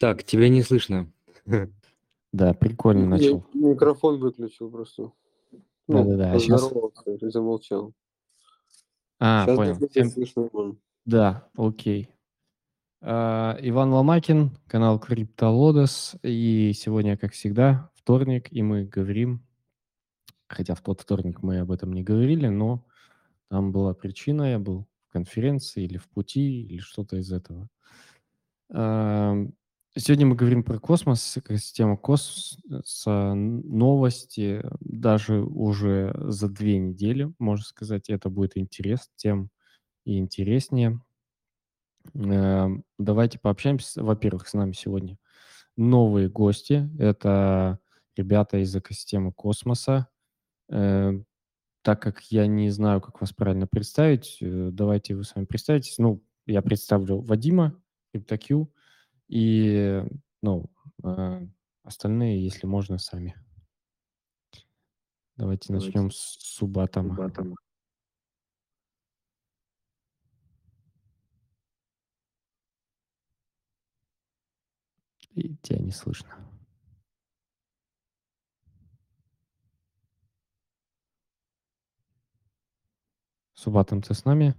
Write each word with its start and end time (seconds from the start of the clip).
Так, 0.00 0.24
тебя 0.24 0.48
не 0.48 0.62
слышно. 0.62 1.12
Да, 2.32 2.54
прикольно 2.54 3.02
Я 3.02 3.06
начал. 3.08 3.46
микрофон 3.52 4.18
выключил 4.18 4.70
просто. 4.70 5.12
Ну, 5.86 6.04
Да-да-да, 6.04 6.30
а 6.30 6.32
поздоровался 6.34 7.10
и 7.10 7.28
замолчал. 7.28 7.92
А, 9.18 9.44
Сейчас 9.44 9.56
понял. 9.56 9.88
Всем- 9.90 10.10
слышно. 10.10 10.76
Да, 11.04 11.48
окей. 11.54 12.08
А, 13.02 13.58
Иван 13.60 13.92
Ломакин, 13.92 14.56
канал 14.68 14.98
Криптолодос. 14.98 16.16
И 16.22 16.72
сегодня, 16.74 17.18
как 17.18 17.32
всегда, 17.32 17.90
вторник, 17.94 18.50
и 18.50 18.62
мы 18.62 18.84
говорим, 18.84 19.44
хотя 20.48 20.74
в 20.74 20.80
тот 20.80 21.02
вторник 21.02 21.42
мы 21.42 21.58
об 21.58 21.70
этом 21.72 21.92
не 21.92 22.02
говорили, 22.02 22.46
но 22.46 22.86
там 23.48 23.70
была 23.72 23.92
причина, 23.92 24.52
я 24.52 24.58
был 24.58 24.86
в 25.08 25.12
конференции 25.12 25.84
или 25.84 25.98
в 25.98 26.08
пути, 26.08 26.62
или 26.62 26.78
что-то 26.78 27.16
из 27.16 27.30
этого. 27.32 27.68
Сегодня 29.96 30.26
мы 30.26 30.36
говорим 30.36 30.62
про 30.62 30.78
космос, 30.78 31.36
экосистему 31.36 31.98
космоса, 31.98 33.34
новости, 33.34 34.62
даже 34.80 35.40
уже 35.42 36.14
за 36.16 36.48
две 36.48 36.78
недели, 36.78 37.32
можно 37.38 37.64
сказать, 37.64 38.08
это 38.08 38.30
будет 38.30 38.56
интерес 38.56 39.10
тем 39.16 39.50
и 40.04 40.18
интереснее. 40.18 41.00
Э, 42.14 42.68
Давайте 42.98 43.38
пообщаемся. 43.38 44.02
Во-первых, 44.02 44.48
с 44.48 44.54
нами 44.54 44.72
сегодня 44.72 45.18
новые 45.76 46.28
гости. 46.30 46.90
Это 46.98 47.78
ребята 48.16 48.58
из 48.58 48.74
экосистемы 48.76 49.32
космоса. 49.32 50.08
Э, 50.70 51.12
Так 51.84 52.02
как 52.02 52.22
я 52.32 52.46
не 52.48 52.70
знаю, 52.70 53.00
как 53.02 53.20
вас 53.22 53.32
правильно 53.32 53.66
представить, 53.68 54.38
э, 54.42 54.70
давайте 54.72 55.14
вы 55.16 55.24
сами 55.24 55.46
представитесь. 55.46 55.98
Ну, 55.98 56.22
я 56.46 56.62
представлю 56.62 57.20
Вадима, 57.22 57.74
CryptoQ, 58.14 58.68
и, 59.30 60.02
ну, 60.42 60.68
э, 61.04 61.46
остальные, 61.84 62.42
если 62.42 62.66
можно, 62.66 62.98
сами. 62.98 63.36
Давайте 65.36 65.68
Давайте. 65.68 65.86
начнем 65.86 66.10
с 66.10 66.36
Субатома. 66.40 67.30
И 75.36 75.56
тебя 75.62 75.78
не 75.78 75.92
слышно. 75.92 76.36
Субатом, 83.54 84.02
ты 84.02 84.12
с 84.12 84.24
нами? 84.24 84.56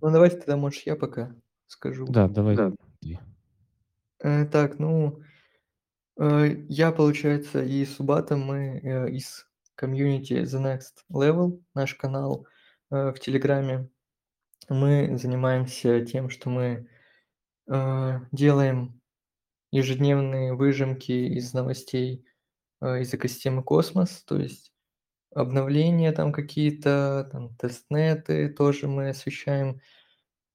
Ну, 0.00 0.10
давайте 0.10 0.36
тогда, 0.36 0.56
может, 0.56 0.86
я 0.86 0.96
пока 0.96 1.34
скажу. 1.66 2.06
Да, 2.06 2.28
давай. 2.28 2.56
Да. 2.56 2.72
Э, 4.20 4.46
так, 4.46 4.78
ну, 4.78 5.20
э, 6.18 6.64
я, 6.68 6.92
получается, 6.92 7.62
и 7.62 7.84
Субата, 7.84 8.36
мы 8.36 8.80
э, 8.82 9.10
из 9.10 9.46
комьюнити 9.74 10.32
The 10.32 10.60
Next 10.60 11.04
Level, 11.12 11.62
наш 11.74 11.94
канал 11.94 12.46
э, 12.90 13.12
в 13.12 13.20
Телеграме. 13.20 13.88
Мы 14.68 15.16
занимаемся 15.16 16.04
тем, 16.04 16.30
что 16.30 16.50
мы 16.50 16.88
э, 17.68 18.20
делаем 18.32 19.00
ежедневные 19.70 20.54
выжимки 20.54 21.12
из 21.12 21.52
новостей 21.52 22.24
э, 22.80 23.02
из 23.02 23.14
экосистемы 23.14 23.62
Космос, 23.62 24.24
то 24.24 24.36
есть 24.36 24.72
обновления 25.34 26.12
там 26.12 26.32
какие-то, 26.32 27.28
там 27.30 27.54
тестнеты 27.56 28.48
тоже 28.48 28.88
мы 28.88 29.10
освещаем, 29.10 29.80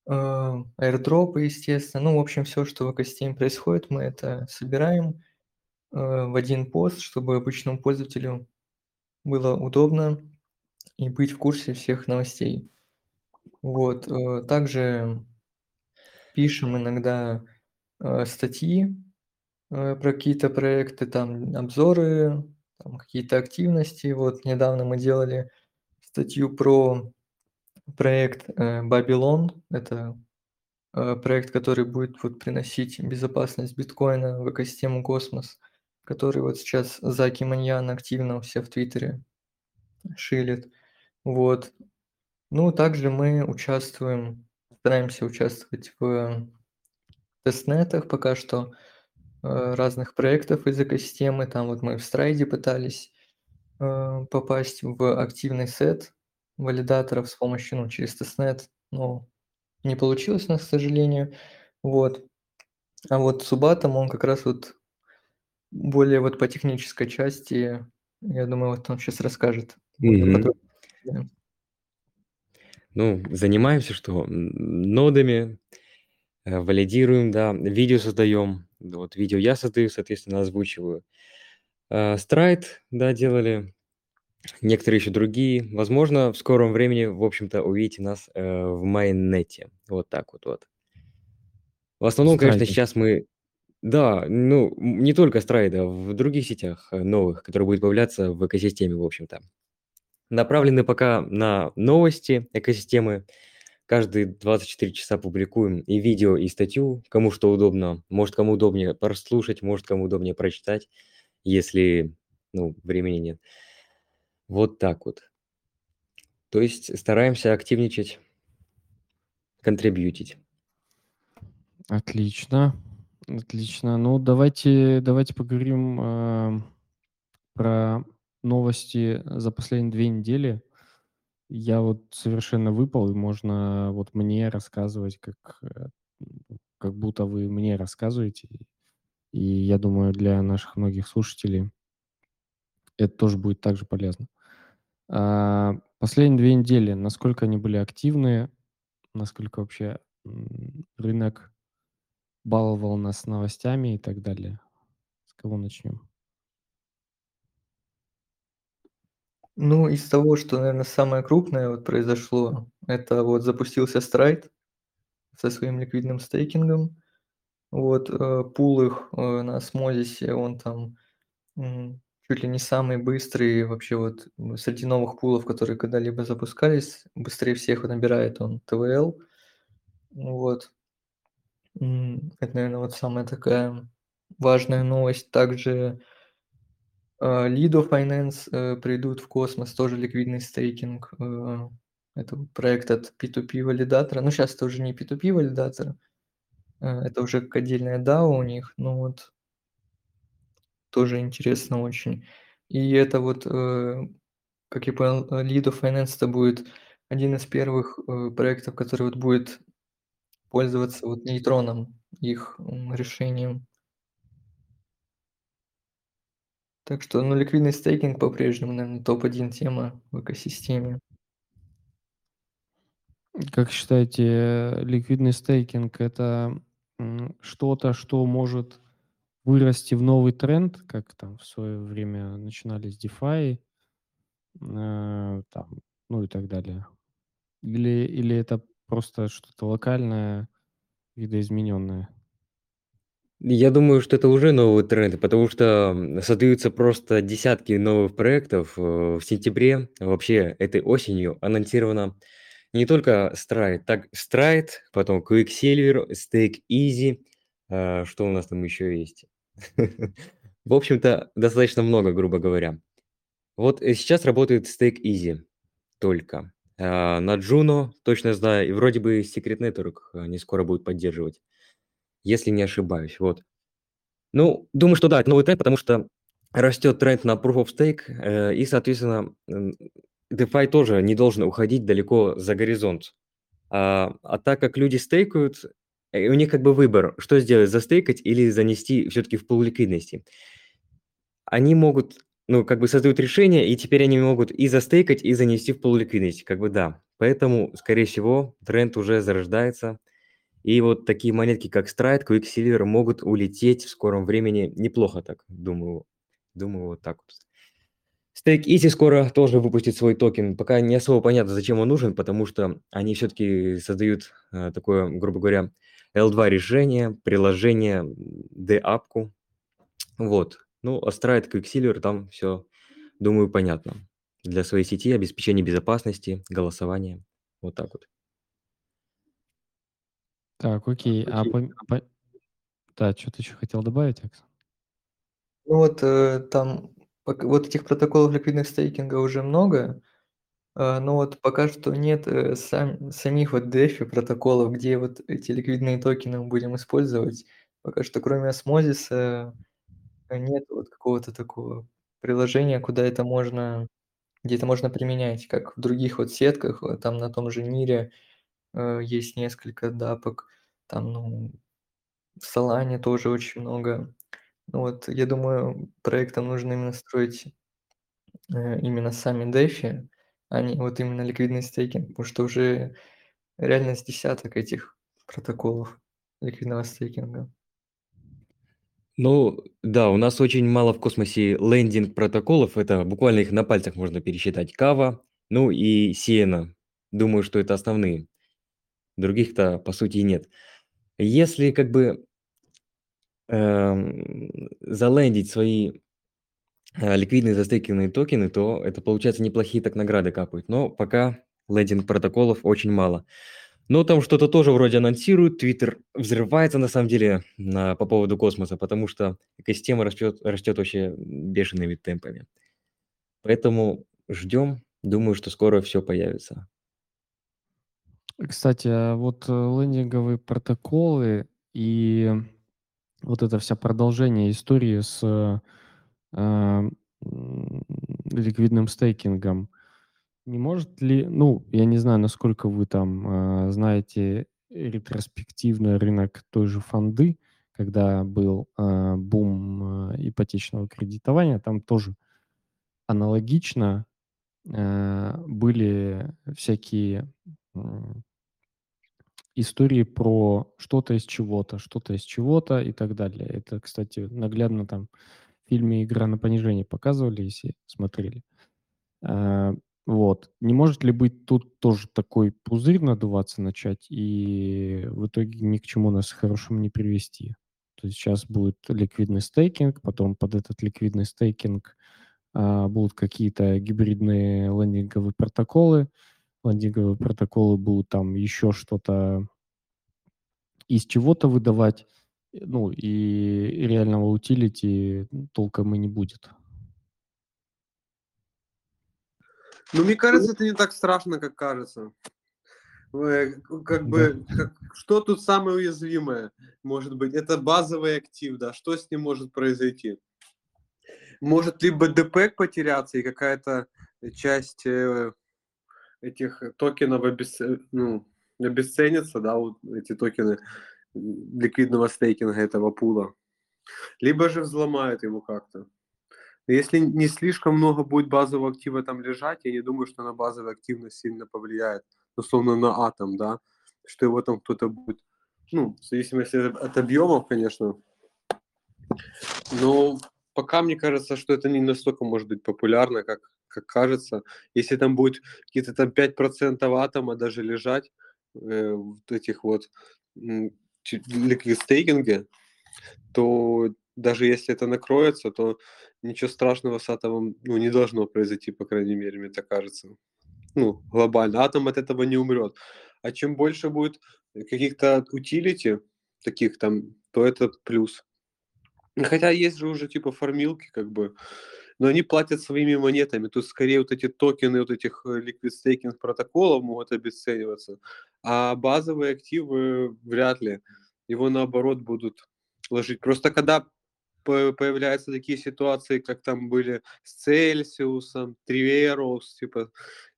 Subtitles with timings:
[0.06, 2.03] аирдропы, естественно.
[2.03, 5.24] Ну, в общем, все, что в экосистеме происходит, мы это собираем
[5.91, 8.47] э, в один пост, чтобы обычному пользователю
[9.24, 10.22] было удобно
[10.97, 12.69] и быть в курсе всех новостей.
[13.62, 14.08] Вот.
[14.08, 15.25] э, Также
[16.35, 17.44] пишем иногда
[18.00, 18.96] э, статьи
[19.72, 22.44] э, про какие-то проекты, там обзоры,
[22.78, 24.12] там какие-то активности.
[24.12, 25.50] Вот недавно мы делали
[26.02, 27.12] статью про
[27.97, 29.61] проект э, Babylon.
[29.71, 30.17] Это
[30.94, 35.59] э, проект, который будет вот приносить безопасность биткоина в экосистему Космос,
[36.03, 39.22] который вот сейчас Заки Маньян активно все в Твиттере
[40.16, 40.72] шилит.
[41.23, 41.73] Вот.
[42.51, 44.45] Ну, также мы участвуем,
[44.79, 46.47] стараемся участвовать в
[47.43, 48.72] тестнетах пока что
[49.41, 51.47] э, разных проектов из экосистемы.
[51.47, 53.11] Там вот мы в Stride пытались
[53.79, 56.13] э, попасть в активный сет
[56.58, 59.28] валидаторов с помощью, ну, через тестнет, но
[59.84, 61.34] не получилось у нас, к сожалению.
[61.81, 62.25] Вот.
[63.09, 64.75] А вот Субатом, он как раз вот
[65.72, 67.86] более вот по технической части,
[68.22, 69.75] я думаю, вот он сейчас расскажет.
[72.94, 74.25] Ну, занимаемся что?
[74.28, 75.58] Нодами,
[76.46, 78.68] э, валидируем, да, видео создаем.
[78.80, 81.03] Да, Вот видео я создаю, соответственно, озвучиваю.
[81.90, 83.74] Э, Страйт, да, делали.
[84.61, 85.67] Некоторые еще другие.
[85.71, 89.69] Возможно, в скором времени, в общем-то, увидите нас э, в майннете.
[89.87, 90.67] Вот так вот вот.
[91.99, 92.73] В основном, конечно, Страйде.
[92.73, 93.25] сейчас мы...
[93.81, 98.95] Да, ну, не только Страйда, в других сетях э, новых, которые будут появляться в экосистеме,
[98.95, 99.41] в общем-то.
[100.29, 103.25] Направлены пока на новости экосистемы.
[103.85, 108.01] Каждые 24 часа публикуем и видео, и статью, кому что удобно.
[108.09, 110.89] Может, кому удобнее прослушать, может, кому удобнее прочитать,
[111.43, 112.15] если,
[112.53, 113.39] ну, времени нет.
[114.53, 115.31] Вот так вот.
[116.52, 118.19] То есть стараемся активничать,
[119.64, 120.38] контрибьютить.
[121.90, 122.75] Отлично.
[123.28, 123.97] Отлично.
[123.97, 126.61] Ну, давайте, давайте поговорим э,
[127.55, 128.03] про
[128.44, 130.61] новости за последние две недели.
[131.49, 135.88] Я вот совершенно выпал, и можно вот мне рассказывать, как, э,
[136.78, 138.49] как будто вы мне рассказываете.
[139.32, 141.72] И я думаю, для наших многих слушателей
[142.97, 144.28] это тоже будет также полезно.
[144.28, 144.42] А,
[145.08, 148.50] Последние две недели, насколько они были активны,
[149.14, 150.00] насколько вообще
[150.97, 151.52] рынок
[152.44, 154.59] баловал нас новостями и так далее.
[155.28, 156.08] С кого начнем?
[159.55, 164.49] Ну, из того, что, наверное, самое крупное вот произошло, это вот запустился Страйт
[165.38, 167.02] со своим ликвидным стейкингом.
[167.72, 170.97] Вот, э, пул их э, на Смозисе, он там
[172.28, 174.28] чуть ли не самый быстрый вообще вот
[174.58, 177.05] среди новых пулов, которые когда-либо запускались.
[177.16, 179.20] Быстрее всех набирает он ТВЛ.
[180.11, 180.72] Вот.
[181.75, 183.87] Это, наверное, вот самая такая
[184.37, 185.31] важная новость.
[185.31, 185.99] Также
[187.20, 191.14] а, Lido Finance э, придут в космос, тоже ликвидный стейкинг.
[191.20, 191.70] Э,
[192.16, 194.22] это проект от P2P валидатора.
[194.22, 195.96] Ну, сейчас это уже не P2P валидатор,
[196.81, 198.73] э, это уже отдельная DAO у них.
[198.78, 199.33] Ну вот,
[200.93, 202.25] тоже интересно очень.
[202.69, 206.66] И это вот, как я понял, Lido Finance это будет
[207.09, 207.99] один из первых
[208.35, 209.59] проектов, который вот будет
[210.49, 213.66] пользоваться вот нейтроном, их решением.
[216.85, 220.99] Так что, ну, ликвидный стейкинг по-прежнему, наверное, топ-1 тема в экосистеме.
[223.51, 226.61] Как считаете, ликвидный стейкинг- это,
[227.41, 228.79] что-то, что может
[229.43, 233.59] вырасти в новый тренд, как там в свое время начинались DeFi,
[234.61, 235.79] э, там,
[236.09, 236.87] ну и так далее?
[237.61, 240.49] Или или это просто что-то локальное,
[241.16, 242.09] видоизмененное?
[243.45, 248.75] Я думаю, что это уже новый тренд, потому что создаются просто десятки новых проектов.
[248.78, 252.16] Э, в сентябре, вообще этой осенью, анонсировано
[252.73, 257.19] не только Stride, так Stride, потом Quicksilver, Stake Easy,
[257.69, 259.25] э, что у нас там еще есть?
[260.65, 262.79] В общем-то, достаточно много, грубо говоря.
[263.58, 265.39] Вот э, сейчас работает Stake Easy
[266.00, 266.51] только.
[266.77, 271.39] На Juno точно знаю, и вроде бы Secret Network не скоро будет поддерживать
[272.24, 273.20] если не ошибаюсь.
[273.20, 273.44] Вот.
[274.32, 276.08] Ну, думаю, что да, это новый тренд, потому что
[276.51, 279.34] растет тренд на Proof of Stake, э, и, соответственно,
[280.32, 283.13] DeFi тоже не должен уходить далеко за горизонт.
[283.70, 285.65] А, а так как люди стейкают,
[286.13, 290.24] э, у них как бы выбор, что сделать, застейкать или занести все-таки в пул ликвидности.
[291.45, 292.15] Они могут,
[292.48, 295.95] ну, как бы создают решение, и теперь они могут и застейкать, и занести в пул
[295.95, 297.01] ликвидности, как бы да.
[297.17, 300.00] Поэтому, скорее всего, тренд уже зарождается–
[300.63, 306.05] и вот такие монетки, как Stride, Quicksilver могут улететь в скором времени неплохо так, думаю.
[306.53, 307.36] Думаю, вот так вот.
[308.36, 310.55] Stake Easy скоро тоже выпустит свой токен.
[310.55, 315.39] Пока не особо понятно, зачем он нужен, потому что они все-таки создают э, такое, грубо
[315.39, 315.71] говоря,
[316.15, 319.33] L2 решение, приложение, D-апку.
[320.17, 320.60] Вот.
[320.83, 322.65] Ну, а Stride, Quicksilver, там все,
[323.19, 324.07] думаю, понятно.
[324.43, 327.24] Для своей сети, обеспечения безопасности, голосования.
[327.62, 328.07] Вот так вот.
[330.60, 331.25] Так, окей.
[331.25, 332.01] А по по
[332.98, 334.43] Да, что ты еще хотел добавить, Акс?
[335.65, 336.91] Ну вот, э, там
[337.25, 340.01] вот этих протоколов ликвидных стейкинга уже много,
[340.75, 345.51] э, но вот пока что нет, э, сам самих вот DeFi протоколов, где вот эти
[345.51, 347.46] ликвидные токены мы будем использовать.
[347.84, 349.53] Пока что кроме осмозиса
[350.31, 351.88] нет вот какого-то такого
[352.22, 353.88] приложения, куда это можно
[354.43, 358.12] где это можно применять, как в других вот сетках, там на том же мире
[358.74, 360.48] э, есть несколько дапок.
[360.88, 361.51] Там, ну,
[362.39, 364.13] в Solana тоже очень много.
[364.72, 367.48] Ну вот, я думаю, проектам нужно именно строить
[368.53, 370.08] э, именно сами DeFi,
[370.53, 372.96] а не вот именно ликвидный стейкинг, потому что уже
[373.58, 376.00] реально с десяток этих протоколов
[376.41, 377.51] ликвидного стейкинга.
[379.17, 383.96] Ну, да, у нас очень мало в космосе лендинг протоколов, это буквально их на пальцах
[383.96, 384.74] можно пересчитать.
[384.74, 386.68] Кава, ну и Siena.
[387.12, 388.27] Думаю, что это основные.
[389.18, 390.50] Других-то, по сути, нет.
[391.18, 392.25] Если как бы
[393.48, 395.94] эм, залендить свои э,
[396.96, 400.70] ликвидные застейкенные токены, то это, получается, неплохие так награды капают.
[400.70, 403.26] Но пока лендинг протоколов очень мало.
[403.90, 408.78] Но там что-то тоже вроде анонсируют, Твиттер взрывается на самом деле на, по поводу космоса,
[408.78, 412.48] потому что экосистема растет, растет вообще бешеными темпами.
[413.42, 416.68] Поэтому ждем, думаю, что скоро все появится.
[418.38, 422.32] Кстати, а вот э, лендинговые протоколы и
[423.22, 425.62] вот это вся продолжение истории с
[426.34, 426.90] э,
[428.32, 429.70] ликвидным стейкингом,
[430.46, 436.68] не может ли, ну, я не знаю, насколько вы там э, знаете ретроспективно рынок той
[436.68, 437.38] же фонды,
[437.72, 442.16] когда был э, бум э, ипотечного кредитования, там тоже
[443.08, 444.06] аналогично
[444.70, 447.32] э, были всякие
[449.56, 453.48] истории про что-то из чего-то, что-то из чего-то и так далее.
[453.48, 455.08] Это, кстати, наглядно там
[455.70, 458.43] фильме «Игра на понижение» показывали, если смотрели.
[459.24, 459.74] А,
[460.05, 460.51] вот.
[460.62, 465.86] Не может ли быть тут тоже такой пузырь надуваться начать и в итоге ни к
[465.86, 467.55] чему нас хорошему не привести?
[467.96, 471.96] То есть сейчас будет ликвидный стейкинг, потом под этот ликвидный стейкинг
[472.53, 476.10] а, будут какие-то гибридные лендинговые протоколы.
[476.65, 479.48] Лендинговые протоколы будут там еще что-то
[480.88, 482.08] из чего-то выдавать.
[482.53, 486.50] Ну, и реального утилити толком и не будет.
[489.91, 492.12] Ну, мне кажется, это не так страшно, как кажется.
[493.13, 493.53] Э,
[493.86, 496.51] Как бы, как- что тут самое уязвимое
[496.83, 497.33] может быть?
[497.33, 500.19] Это базовый актив, да, что с ним может произойти?
[501.41, 503.88] Может либо ДПЭК потеряться и какая-то
[504.36, 505.33] часть э,
[506.22, 508.27] этих токенов обесц- ну,
[508.60, 510.57] обесценится, да, вот эти токены
[511.13, 513.34] ликвидного стейкинга этого пула.
[514.20, 515.86] Либо же взломают его как-то.
[516.67, 520.72] Если не слишком много будет базового актива там лежать, я не думаю, что на базовую
[520.72, 522.03] активность сильно повлияет,
[522.38, 523.60] условно на атом, да,
[524.05, 525.20] что его там кто-то будет,
[525.72, 527.96] ну, в зависимости от объемов, конечно.
[529.82, 530.17] Но
[530.53, 534.43] пока мне кажется, что это не настолько может быть популярно, как, как кажется.
[534.74, 538.10] Если там будет какие-то там 5% атома даже лежать
[538.55, 539.89] э, в этих вот
[541.03, 542.45] м, чуть- liquid стейкинге,
[543.33, 545.77] то даже если это накроется, то
[546.22, 550.15] ничего страшного с атомом ну, не должно произойти, по крайней мере, мне так кажется.
[550.75, 551.63] Ну, глобально.
[551.63, 552.75] Атом от этого не умрет.
[553.22, 554.19] А чем больше будет
[554.69, 556.00] каких-то утилити,
[556.43, 558.25] таких там, то это плюс.
[559.17, 561.36] Хотя есть же уже типа формилки, как бы,
[562.00, 563.48] но они платят своими монетами.
[563.48, 568.00] Тут скорее вот эти токены вот этих э, liquid staking протоколов могут обесцениваться,
[568.44, 570.82] а базовые активы вряд ли.
[571.28, 572.48] Его наоборот будут
[572.90, 573.20] ложить.
[573.22, 573.86] Просто когда
[574.44, 579.92] по- появляются такие ситуации, как там были с Цельсиусом, Триверос, типа,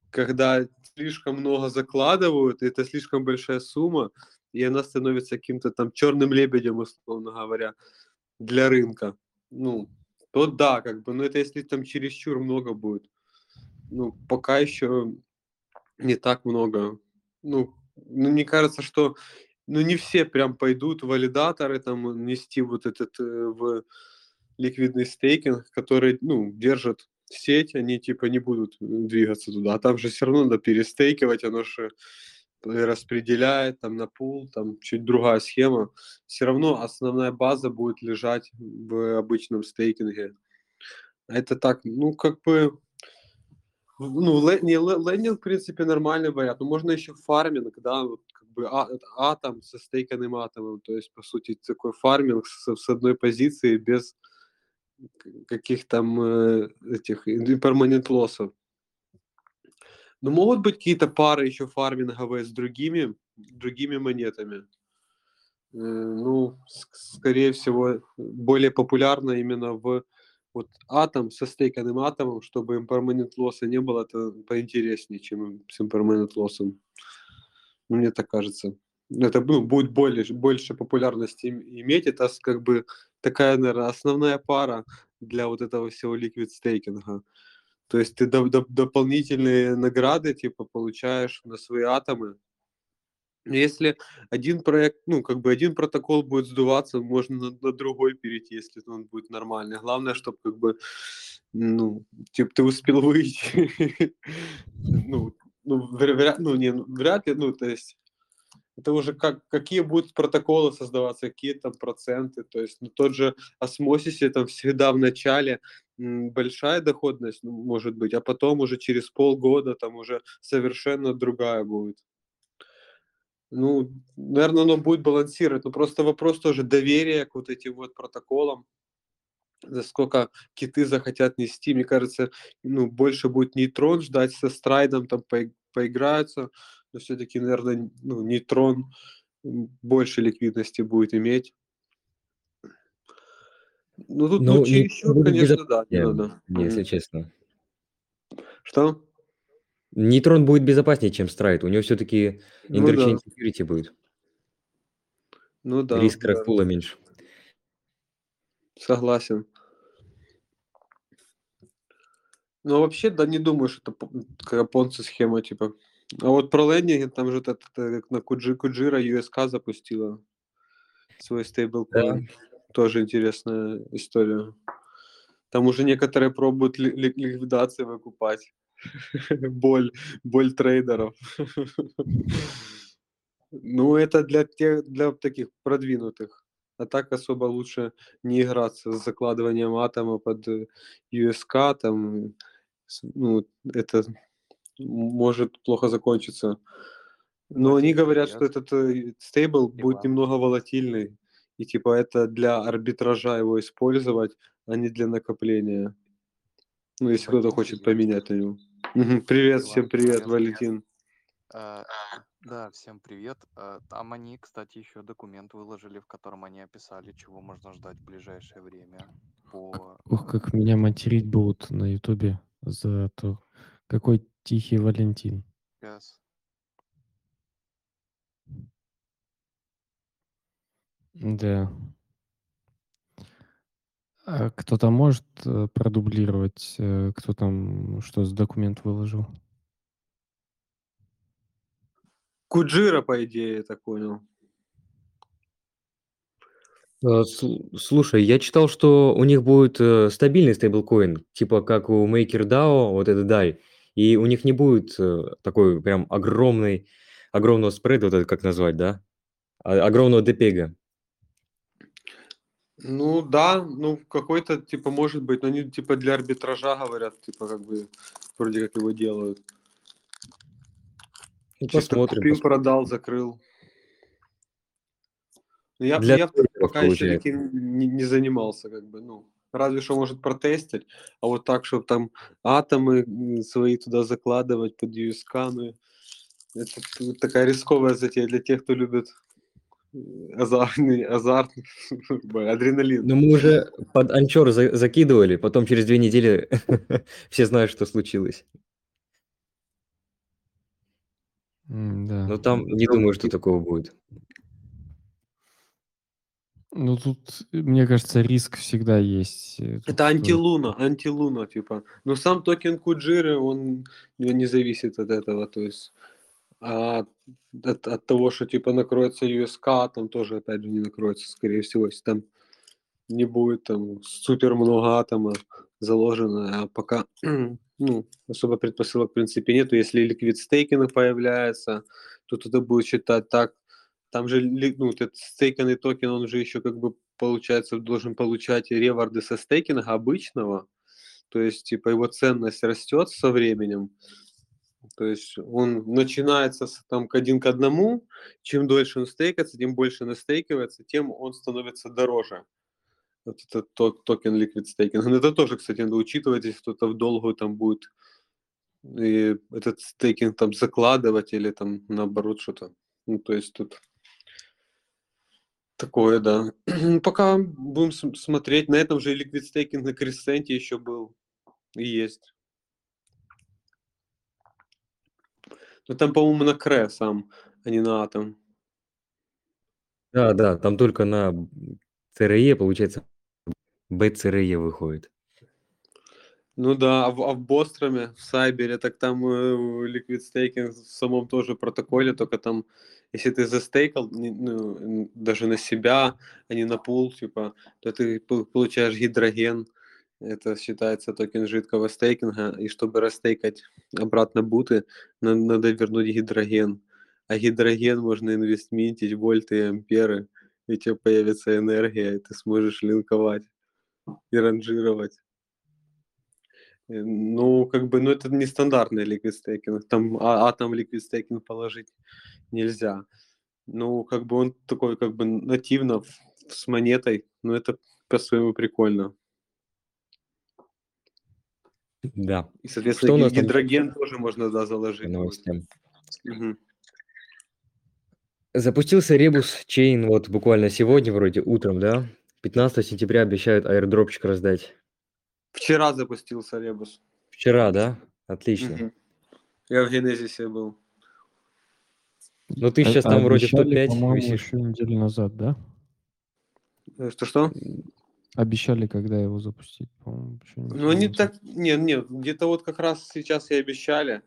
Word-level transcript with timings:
когда 0.09 0.67
слишком 0.95 1.37
много 1.37 1.69
закладывают, 1.69 2.63
это 2.63 2.85
слишком 2.85 3.25
большая 3.25 3.59
сумма, 3.59 4.11
и 4.53 4.63
она 4.63 4.83
становится 4.83 5.37
каким-то 5.37 5.71
там 5.71 5.91
черным 5.91 6.31
лебедем, 6.31 6.79
условно 6.79 7.31
говоря, 7.31 7.73
для 8.39 8.69
рынка. 8.69 9.17
Ну, 9.51 9.89
то 10.35 10.47
да, 10.47 10.81
как 10.81 11.01
бы, 11.01 11.13
но 11.13 11.23
это 11.23 11.39
если 11.39 11.61
там 11.61 11.85
чересчур 11.85 12.39
много 12.39 12.73
будет. 12.73 13.09
Ну, 13.89 14.11
пока 14.27 14.57
еще 14.57 15.13
не 15.97 16.15
так 16.17 16.43
много. 16.43 16.99
Ну, 17.41 17.73
ну, 17.95 18.31
мне 18.31 18.43
кажется, 18.43 18.81
что 18.81 19.15
ну, 19.65 19.79
не 19.79 19.95
все 19.95 20.25
прям 20.25 20.57
пойдут 20.57 21.03
валидаторы 21.03 21.79
там 21.79 22.25
нести 22.25 22.59
вот 22.59 22.85
этот 22.85 23.17
э, 23.17 23.23
в 23.23 23.83
ликвидный 24.57 25.05
стейкинг, 25.05 25.71
который, 25.71 26.17
ну, 26.19 26.51
держит 26.51 27.07
сеть, 27.29 27.73
они 27.73 27.97
типа 27.97 28.25
не 28.25 28.39
будут 28.39 28.75
двигаться 28.81 29.53
туда. 29.53 29.75
А 29.75 29.79
там 29.79 29.97
же 29.97 30.09
все 30.09 30.25
равно 30.25 30.43
надо 30.43 30.57
перестейкивать, 30.57 31.45
оно 31.45 31.63
же 31.63 31.91
распределяет 32.63 33.79
там 33.79 33.95
на 33.95 34.07
пул, 34.07 34.49
там 34.49 34.79
чуть 34.79 35.05
другая 35.05 35.39
схема. 35.39 35.89
Все 36.25 36.45
равно 36.45 36.81
основная 36.81 37.31
база 37.31 37.69
будет 37.69 38.01
лежать 38.01 38.51
в 38.57 39.17
обычном 39.17 39.63
стейкинге. 39.63 40.35
Это 41.27 41.55
так, 41.55 41.81
ну, 41.83 42.13
как 42.13 42.41
бы, 42.43 42.77
ну, 43.99 44.41
не, 44.61 44.75
ле- 44.75 45.11
лендинг, 45.11 45.39
в 45.39 45.43
принципе, 45.43 45.85
нормальный 45.85 46.31
вариант. 46.31 46.59
Но 46.59 46.65
можно 46.67 46.91
еще 46.91 47.13
фарминг, 47.13 47.73
да, 47.77 48.03
вот 48.03 48.21
как 48.31 48.47
бы 48.49 48.67
а- 48.67 48.89
атом 49.17 49.61
со 49.61 49.79
стейканным 49.79 50.35
атомом. 50.35 50.81
То 50.81 50.95
есть, 50.95 51.11
по 51.13 51.23
сути, 51.23 51.59
такой 51.65 51.93
фарминг 51.93 52.45
с, 52.45 52.75
с 52.75 52.89
одной 52.89 53.15
позиции 53.15 53.77
без 53.77 54.15
каких 55.47 55.87
там 55.87 56.21
э, 56.21 56.69
этих 56.89 57.27
имперманент 57.27 58.09
лоссов. 58.09 58.51
Но 60.25 60.31
могут 60.31 60.61
быть 60.61 60.77
какие-то 60.77 61.07
пары 61.07 61.45
еще 61.45 61.67
фарминговые 61.67 62.43
с 62.43 62.49
другими, 62.49 63.13
другими 63.37 63.97
монетами. 63.97 64.65
Э, 65.71 65.77
Ну, 65.77 66.57
скорее 66.91 67.51
всего, 67.51 68.01
более 68.17 68.71
популярно 68.71 69.33
именно 69.33 69.73
в 69.73 70.03
вот 70.55 70.67
атом 70.87 71.29
со 71.29 71.45
стейканным 71.45 71.99
атомом, 71.99 72.41
чтобы 72.41 72.77
impermanent 72.77 73.33
лосса 73.37 73.67
не 73.67 73.79
было, 73.79 74.01
это 74.01 74.31
поинтереснее, 74.47 75.19
чем 75.19 75.61
с 75.69 75.79
impermanent 75.79 76.31
лоссом. 76.35 76.79
Мне 77.89 78.09
так 78.09 78.27
кажется. 78.27 78.73
Это 79.11 79.41
ну, 79.41 79.61
будет 79.61 79.91
более, 79.91 80.25
больше 80.33 80.73
популярности 80.73 81.47
им- 81.47 81.61
иметь. 81.61 82.07
Это 82.07 82.27
как 82.41 82.63
бы 82.63 82.85
такая, 83.21 83.57
наверное, 83.57 83.89
основная 83.89 84.39
пара 84.39 84.85
для 85.19 85.47
вот 85.47 85.61
этого 85.61 85.89
всего 85.89 86.17
liquid 86.17 86.49
стейкинга. 86.49 87.21
То 87.87 87.99
есть 87.99 88.15
ты 88.15 88.25
доп- 88.25 88.49
доп- 88.49 88.65
дополнительные 88.69 89.75
награды 89.75 90.33
типа 90.33 90.65
получаешь 90.65 91.41
на 91.43 91.57
свои 91.57 91.83
атомы. 91.83 92.37
Если 93.45 93.95
один 94.31 94.63
проект, 94.63 95.01
ну, 95.05 95.21
как 95.21 95.39
бы 95.39 95.51
один 95.51 95.75
протокол 95.75 96.23
будет 96.23 96.47
сдуваться, 96.47 96.99
можно 96.99 97.51
на, 97.51 97.57
на 97.61 97.71
другой 97.71 98.15
перейти, 98.15 98.55
если 98.55 98.81
он 98.87 99.03
будет 99.03 99.29
нормальный. 99.29 99.77
Главное, 99.77 100.15
чтобы 100.15 100.39
как 100.43 100.57
бы, 100.57 100.79
ну, 101.53 102.03
типа 102.31 102.51
ты 102.55 102.63
успел 102.63 103.01
выйти. 103.01 103.71
Ну, 105.07 105.35
ну, 105.63 105.87
вря- 105.97 106.15
вряд, 106.15 106.39
ну, 106.39 106.55
не, 106.55 106.71
ну, 106.71 106.85
вряд 106.87 107.27
ли, 107.27 107.35
ну, 107.35 107.51
то 107.51 107.65
есть 107.67 107.97
это 108.77 108.91
уже 108.91 109.13
как, 109.13 109.47
какие 109.47 109.79
будут 109.81 110.13
протоколы 110.13 110.73
создаваться, 110.73 111.29
какие 111.29 111.53
там 111.53 111.73
проценты. 111.73 112.43
То 112.43 112.59
есть 112.61 112.77
ну, 112.81 112.89
тот 112.89 113.15
же 113.15 113.35
осмосисе 113.59 114.29
там 114.29 114.47
всегда 114.47 114.91
в 114.91 114.97
начале 114.97 115.61
большая 115.97 116.81
доходность 116.81 117.43
ну, 117.43 117.51
может 117.51 117.95
быть, 117.95 118.13
а 118.13 118.21
потом 118.21 118.59
уже 118.59 118.77
через 118.77 119.09
полгода 119.09 119.75
там 119.75 119.95
уже 119.95 120.21
совершенно 120.41 121.13
другая 121.13 121.63
будет. 121.63 121.97
Ну, 123.51 123.91
наверное, 124.17 124.63
оно 124.63 124.77
будет 124.77 125.01
балансировать, 125.01 125.63
но 125.63 125.71
просто 125.71 126.03
вопрос 126.03 126.39
тоже 126.39 126.63
доверия 126.63 127.25
к 127.25 127.35
вот 127.35 127.49
этим 127.49 127.75
вот 127.75 127.93
протоколам, 127.93 128.65
за 129.63 129.83
сколько 129.83 130.29
киты 130.53 130.85
захотят 130.85 131.37
нести. 131.37 131.73
Мне 131.73 131.85
кажется, 131.85 132.31
ну, 132.63 132.87
больше 132.87 133.29
будет 133.29 133.55
нейтрон 133.55 134.01
ждать 134.01 134.33
со 134.33 134.49
страйдом, 134.49 135.07
там 135.07 135.21
пои- 135.29 135.53
поиграются, 135.73 136.49
но 136.95 136.99
все-таки, 136.99 137.41
наверное, 137.41 137.91
ну, 138.03 138.21
нейтрон 138.21 138.85
больше 139.43 140.21
ликвидности 140.21 140.81
будет 140.81 141.13
иметь. 141.13 141.53
Ну, 143.97 144.29
тут, 144.29 144.41
ну, 144.41 144.53
Ну, 144.53 144.59
не 144.59 144.65
чересчур, 144.65 145.13
будет 145.13 145.25
конечно, 145.25 145.65
да, 145.65 145.85
не 145.89 145.99
надо. 145.99 146.41
если 146.47 146.79
Мгм. 146.79 146.85
честно. 146.85 147.31
Что? 148.63 149.05
Нейтрон 149.91 150.45
будет 150.45 150.63
безопаснее, 150.63 151.11
чем 151.11 151.27
страйт. 151.27 151.65
У 151.65 151.67
него 151.67 151.81
все-таки 151.81 152.41
Ну 152.69 152.85
да, 152.85 152.93
interchain 152.93 153.17
security 153.17 153.65
будет. 153.65 153.93
ну 155.63 155.83
да, 155.83 155.99
Риск 156.01 156.21
да, 156.21 156.29
рэпула 156.29 156.61
меньше. 156.61 156.97
согласен. 158.79 159.45
Ну, 162.63 162.79
вообще, 162.79 163.09
да, 163.09 163.25
не 163.25 163.37
думаю, 163.37 163.67
что 163.67 163.93
это 164.49 164.63
понци 164.63 165.03
схема, 165.03 165.41
типа. 165.41 165.75
А 166.21 166.27
вот 166.29 166.51
про 166.51 166.71
лендинги, 166.71 167.09
там 167.09 167.31
же 167.31 167.39
это, 167.39 167.51
это 167.51 168.01
как 168.01 168.11
на 168.11 168.21
Куджи, 168.21 168.55
Куджира 168.55 169.01
USK 169.01 169.47
запустила 169.47 170.21
свой 171.19 171.43
стейблкоин. 171.45 172.29
Тоже 172.73 173.01
интересная 173.01 173.81
история. 173.91 174.53
Там 175.49 175.67
уже 175.67 175.83
некоторые 175.83 176.31
пробуют 176.31 176.77
ли- 176.77 176.91
ли- 176.91 177.13
ликвидации 177.15 177.83
выкупать. 177.83 178.53
Боль, 179.31 179.91
боль 180.23 180.53
трейдеров. 180.53 181.15
Ну, 183.51 183.95
это 183.95 184.23
для 184.23 184.43
тех, 184.43 184.85
для 184.85 185.11
таких 185.13 185.47
продвинутых. 185.63 186.45
А 186.77 186.85
так 186.85 187.13
особо 187.13 187.45
лучше 187.45 187.93
не 188.23 188.41
играться 188.41 188.91
с 188.91 189.05
закладыванием 189.05 189.75
атома 189.75 190.17
под 190.17 190.45
э, 190.47 190.67
USK, 191.13 191.75
там, 191.75 192.33
с- 192.85 193.01
ну, 193.15 193.47
это 193.73 194.03
может 194.79 195.61
плохо 195.63 195.89
закончиться. 195.89 196.57
Но 197.49 197.75
они 197.75 197.93
говорят, 197.93 198.29
что 198.29 198.45
этот 198.45 198.73
э, 198.73 199.13
стейбл 199.19 199.69
будет 199.69 200.03
немного 200.03 200.33
волатильный, 200.33 201.15
и 201.57 201.65
типа 201.65 201.93
это 201.93 202.27
для 202.27 202.59
арбитража 202.59 203.37
его 203.37 203.59
использовать, 203.59 204.35
а 204.65 204.75
не 204.75 204.89
для 204.89 205.07
накопления. 205.07 205.95
Ну, 206.99 207.09
если 207.09 207.27
кто-то 207.27 207.51
хочет 207.51 207.83
поменять 207.83 208.29
на 208.29 208.35
него. 208.35 208.57
Привет, 209.27 209.63
всем 209.63 209.89
привет. 209.89 210.25
Валентин. 210.25 210.83
А, 211.53 211.83
Да, 212.41 212.69
всем 212.71 212.99
привет. 212.99 213.37
А, 213.55 213.79
Там 213.89 214.13
они, 214.13 214.37
кстати, 214.37 214.79
еще 214.79 215.01
документ 215.01 215.53
выложили, 215.53 215.99
в 215.99 216.07
котором 216.07 216.45
они 216.45 216.61
описали, 216.61 217.11
чего 217.11 217.41
можно 217.41 217.73
ждать 217.73 217.97
в 217.97 218.05
ближайшее 218.05 218.61
время 218.61 219.05
по... 219.51 219.97
Ух, 220.05 220.27
как 220.27 220.53
меня 220.53 220.77
материть 220.77 221.27
будут 221.29 221.69
на 221.69 221.91
Ютубе 221.91 222.39
за 222.61 223.09
то, 223.15 223.39
какой 223.87 224.27
тихий 224.45 224.77
Валентин. 224.77 225.43
Сейчас. 225.81 226.21
Да. 231.13 231.71
А 234.25 234.49
кто-то 234.51 234.89
может 234.89 235.25
э, 235.45 235.67
продублировать, 235.73 236.75
э, 236.79 237.11
кто 237.15 237.33
там 237.33 238.01
что 238.01 238.23
за 238.23 238.33
документ 238.35 238.83
выложил? 238.83 239.27
Куджира, 242.47 243.01
по 243.01 243.23
идее, 243.23 243.57
я 243.57 243.63
так 243.63 243.81
понял. 243.83 244.21
Сл- 247.03 247.77
Слушай, 247.77 248.23
я 248.23 248.39
читал, 248.39 248.67
что 248.67 249.13
у 249.15 249.23
них 249.25 249.43
будет 249.43 249.79
э, 249.79 250.09
стабильный 250.09 250.55
стейблкоин, 250.55 251.23
типа 251.33 251.61
как 251.61 251.89
у 251.89 252.07
MakerDAO, 252.07 252.91
вот 252.91 253.07
это 253.07 253.21
DAI, 253.21 253.59
и 253.95 254.17
у 254.17 254.25
них 254.25 254.43
не 254.43 254.51
будет 254.51 254.99
э, 254.99 255.23
такой 255.41 255.81
прям 255.81 256.05
огромный, 256.09 256.87
огромного 257.31 257.71
спреда, 257.71 258.07
вот 258.07 258.13
это 258.13 258.25
как 258.25 258.43
назвать, 258.43 258.75
да? 258.75 259.01
А- 259.63 259.85
Огромного 259.85 260.21
депега. 260.21 260.75
Ну 262.77 263.21
да, 263.21 263.63
ну 263.63 263.97
какой-то 264.09 264.57
типа 264.57 264.91
может 264.91 265.23
быть, 265.23 265.41
но 265.41 265.47
они 265.47 265.71
типа 265.71 265.95
для 265.95 266.13
арбитража 266.13 266.75
говорят, 266.75 267.19
типа 267.21 267.47
как 267.47 267.61
бы 267.65 267.87
вроде 268.37 268.67
как 268.67 268.75
его 268.75 268.91
делают. 268.91 269.41
Ну, 271.61 271.69
посмотрим. 271.69 272.21
купил, 272.21 272.35
пос- 272.35 272.41
продал, 272.41 272.85
закрыл. 272.85 273.39
Ну, 275.79 275.85
Я, 275.85 275.99
Для 275.99 276.17
я 276.17 276.27
пока 276.27 276.81
еще 276.81 276.85
получается. 276.85 277.17
таким 277.17 277.77
не, 277.77 277.87
не 277.87 278.03
занимался, 278.03 278.69
как 278.69 278.85
бы, 278.85 279.01
ну, 279.01 279.25
разве 279.55 279.81
что 279.81 279.95
может 279.95 280.21
протестить, 280.21 280.87
а 281.21 281.27
вот 281.27 281.45
так, 281.45 281.65
чтобы 281.65 281.83
там 281.83 282.11
атомы 282.43 283.43
свои 283.43 283.77
туда 283.77 284.03
закладывать 284.03 284.77
под 284.77 284.89
USK, 284.95 285.51
ну, 285.53 285.73
это 286.55 287.13
такая 287.19 287.45
рисковая 287.45 287.95
затея 287.95 288.27
для 288.27 288.39
тех, 288.39 288.63
кто 288.63 288.73
любит 288.73 289.07
э, 289.93 289.97
азартный, 290.37 291.03
азарт, 291.03 291.51
адреналин. 292.33 293.05
Ну, 293.07 293.15
мы 293.15 293.33
уже 293.33 293.71
под 293.93 294.11
анчор 294.11 294.51
за- 294.51 294.75
закидывали, 294.75 295.35
потом 295.35 295.65
через 295.65 295.85
две 295.85 295.97
недели 295.97 296.49
все 297.29 297.45
знают, 297.45 297.71
что 297.71 297.85
случилось. 297.85 298.45
М, 301.69 302.07
Да. 302.07 302.27
Но 302.27 302.37
там 302.37 302.65
не 302.67 302.85
думаю, 302.85 303.13
что 303.13 303.27
такого 303.27 303.59
будет. 303.59 303.93
Ну 306.77 306.97
тут, 306.97 307.19
э, 307.53 307.57
мне 307.57 307.87
кажется, 307.87 308.21
риск 308.21 308.57
всегда 308.57 308.97
есть. 308.97 309.59
э, 309.59 309.75
тут 309.75 309.87
Это 309.87 310.03
тоже. 310.03 310.09
антилуна, 310.09 310.75
антилуна, 310.77 311.47
типа. 311.47 311.83
Но 312.03 312.15
сам 312.15 312.43
токен 312.43 312.77
Куджиры, 312.79 313.37
он 313.37 313.85
не 314.17 314.33
не 314.33 314.45
зависит 314.45 314.99
от 314.99 315.09
этого, 315.09 315.47
то 315.47 315.61
есть 315.61 315.93
а 316.59 317.05
от, 317.63 317.87
от 317.87 318.05
того, 318.05 318.29
что 318.31 318.45
типа 318.45 318.73
накроется 318.73 319.25
USK, 319.25 319.91
там 319.93 320.09
тоже 320.09 320.37
опять 320.37 320.63
же 320.63 320.69
не 320.69 320.79
накроется, 320.79 321.29
скорее 321.29 321.61
всего, 321.61 321.85
если 321.85 322.03
там 322.03 322.23
не 323.07 323.25
будет 323.25 323.63
там 323.63 324.01
супер 324.03 324.55
много 324.55 324.99
атома 324.99 325.33
заложено, 325.79 326.63
а 326.63 326.67
пока 326.67 327.05
ну, 327.79 328.05
особо 328.27 328.57
предпосылок 328.57 329.11
в 329.11 329.13
принципе 329.13 329.53
нету. 329.53 329.75
Если 329.75 330.01
ликвид 330.01 330.37
стейкинг 330.37 330.93
появляется, 330.93 331.83
то 332.25 332.35
это 332.35 332.61
будет 332.61 332.85
считать 332.85 333.29
так. 333.29 333.53
Там 334.15 334.29
же 334.29 334.39
ну, 334.39 334.91
этот 334.91 335.17
стейканный 335.17 335.75
токен, 335.75 336.09
он 336.09 336.29
же 336.29 336.39
еще 336.39 336.61
как 336.61 336.77
бы 336.77 336.95
получается 337.17 337.79
должен 337.79 338.15
получать 338.15 338.71
реварды 338.71 339.21
со 339.21 339.35
стейкинга 339.35 339.91
обычного. 339.91 340.69
То 341.27 341.41
есть, 341.41 341.65
типа, 341.65 341.89
его 341.89 342.07
ценность 342.07 342.63
растет 342.63 343.09
со 343.09 343.29
временем. 343.29 343.89
То 344.95 345.03
есть 345.03 345.37
он 345.37 345.83
начинается 345.85 346.65
с, 346.65 346.81
там 346.87 347.09
к 347.09 347.15
один 347.15 347.41
к 347.41 347.45
одному. 347.45 348.07
Чем 348.41 348.67
дольше 348.67 349.01
он 349.01 349.05
стейкается, 349.05 349.57
тем 349.57 349.75
больше 349.75 350.05
настейкивается, 350.05 350.85
тем 350.85 351.11
он 351.11 351.33
становится 351.33 351.89
дороже. 351.89 352.45
Вот 353.25 353.41
этот 353.43 353.73
то- 353.73 353.91
токен 354.05 354.41
Liquid 354.41 354.63
Staking. 354.63 355.13
Это 355.13 355.33
тоже, 355.33 355.57
кстати, 355.57 355.81
надо 355.81 355.97
учитывать, 355.97 356.45
если 356.45 356.59
кто-то 356.59 356.87
в 356.87 356.93
долгую 356.93 357.35
там 357.35 357.57
будет 357.57 357.91
и 358.81 359.35
этот 359.51 359.81
стейкинг 359.81 360.37
там 360.37 360.53
закладывать 360.53 361.33
или 361.33 361.51
там 361.51 361.81
наоборот 361.89 362.39
что-то. 362.39 362.73
Ну, 363.07 363.19
то 363.19 363.33
есть 363.33 363.51
тут 363.51 363.77
такое, 365.77 366.19
да. 366.19 366.53
Пока 367.03 367.37
будем 367.37 367.91
см- 367.91 368.17
смотреть. 368.17 368.69
На 368.69 368.75
этом 368.75 368.99
же 368.99 369.15
Liquid 369.15 369.41
Staking 369.41 369.81
на 369.81 369.93
Кресценте 369.93 370.55
еще 370.55 370.77
был 370.77 371.15
и 371.75 371.85
есть. 371.85 372.33
Но 375.87 375.95
там, 375.95 376.13
по-моему, 376.13 376.43
на 376.43 376.55
Кре 376.55 376.89
сам, 376.89 377.29
а 377.63 377.69
не 377.69 377.81
на 377.81 378.03
Атом. 378.03 378.37
Да, 380.13 380.33
да, 380.33 380.57
там 380.57 380.77
только 380.77 381.05
на 381.05 381.33
ЦРЕ, 382.13 382.55
получается, 382.55 383.05
БЦРЕ 383.89 384.57
выходит. 384.57 385.11
Ну 386.57 386.73
да, 386.73 387.05
а 387.05 387.11
в, 387.11 387.21
а 387.21 387.33
в 387.33 387.39
Бостроме, 387.39 388.13
в 388.13 388.21
Сайбере, 388.21 388.77
так 388.77 388.97
там 388.97 389.25
э, 389.27 389.89
Liquid 389.89 390.19
Staking 390.19 390.69
в 390.69 390.73
самом 390.73 391.27
тоже 391.27 391.55
протоколе, 391.55 392.13
только 392.13 392.37
там, 392.37 392.65
если 393.15 393.31
ты 393.31 393.47
застейкал 393.47 394.09
не- 394.11 394.31
ну, 394.31 395.09
даже 395.15 395.47
на 395.47 395.57
себя, 395.57 396.15
а 396.49 396.53
не 396.53 396.65
на 396.65 396.77
пул, 396.77 397.11
типа, 397.11 397.53
то 397.79 397.91
ты 397.91 398.19
пол- 398.19 398.45
получаешь 398.45 398.97
гидроген. 398.97 399.67
Это 400.21 400.55
считается 400.55 401.13
токен 401.13 401.47
жидкого 401.47 401.89
стейкинга, 401.89 402.55
и 402.59 402.67
чтобы 402.67 403.01
растейкать 403.01 403.63
обратно 403.97 404.41
буты, 404.43 404.83
на- 405.21 405.35
надо 405.35 405.71
вернуть 405.71 406.07
гидроген. 406.07 406.81
А 407.27 407.37
гидроген 407.37 407.99
можно 407.99 408.33
инвестментить 408.35 409.13
вольты 409.13 409.57
и 409.57 409.61
амперы, 409.61 410.27
и 410.67 410.73
у 410.73 410.75
тебя 410.75 410.95
появится 410.95 411.57
энергия, 411.57 412.15
и 412.15 412.19
ты 412.19 412.33
сможешь 412.33 412.81
линковать 412.83 413.43
и 414.31 414.37
ранжировать. 414.37 415.17
Э, 416.89 417.01
Ну, 417.03 417.65
как 417.65 417.87
бы, 417.89 417.99
ну, 418.01 418.11
это 418.11 418.29
нестандартный 418.29 419.05
liquid 419.05 419.31
staking. 419.31 419.79
Там 419.89 420.17
а, 420.17 420.47
атом 420.47 420.73
liquid 420.73 420.99
staking 421.11 421.39
положить 421.39 421.89
нельзя. 422.51 423.05
Ну, 423.67 424.03
как 424.03 424.25
бы 424.25 424.35
он 424.37 424.53
такой, 424.67 424.95
как 424.97 425.15
бы 425.15 425.25
нативно 425.25 426.03
с 426.47 426.67
монетой, 426.67 427.25
но 427.43 427.55
это 427.55 427.77
по-своему 428.07 428.53
прикольно. 428.53 429.15
Да, 432.03 432.49
И, 432.61 432.67
соответственно, 432.67 433.07
Что 433.09 433.13
у 433.15 433.17
ги- 433.17 433.23
нас 433.23 433.33
там 433.33 433.43
гидроген 433.43 433.93
тоже 433.93 434.17
можно, 434.19 434.51
да, 434.51 434.65
заложить. 434.67 435.09
новостям. 435.09 435.61
Мгм. 436.23 436.59
Запустился 438.53 439.15
ребус 439.15 439.63
чейн 439.65 440.05
вот 440.05 440.29
буквально 440.29 440.69
сегодня, 440.69 441.11
вроде 441.11 441.41
утром, 441.41 441.79
да? 441.79 442.07
15 442.41 442.85
сентября 442.85 443.21
обещают 443.23 443.65
аирдропчик 443.65 444.23
раздать. 444.23 444.75
Вчера 445.51 445.93
запустился 445.93 446.59
Ребус. 446.59 447.01
Вчера, 447.31 447.71
да? 447.71 447.97
Отлично. 448.27 448.75
Мгм. 448.75 448.93
Я 449.69 449.83
в 449.83 449.89
Генезисе 449.89 450.47
был. 450.47 450.77
Ну 452.49 452.71
ты 452.71 452.83
А- 452.83 452.85
сейчас 452.85 453.05
а 453.05 453.09
там 453.11 453.23
вроде 453.23 453.47
в 453.47 453.53
обещали, 453.53 453.87
топ-5 453.87 453.87
по-моему, 453.87 454.33
еще 454.33 454.61
неделю 454.61 454.99
назад, 454.99 455.35
да? 455.35 455.55
Э, 456.97 457.09
Что-что? 457.09 457.51
Обещали, 458.35 458.85
когда 458.85 459.17
его 459.17 459.39
запустить, 459.39 459.89
по-моему, 460.03 460.39
еще 460.43 460.53
Ну, 460.57 460.89
они 460.89 461.07
так... 461.07 461.33
Нет, 461.41 461.79
нет, 461.79 462.09
где-то 462.09 462.47
вот 462.47 462.63
как 462.63 462.79
раз 462.79 463.07
сейчас 463.13 463.49
и 463.49 463.55
обещали. 463.55 464.21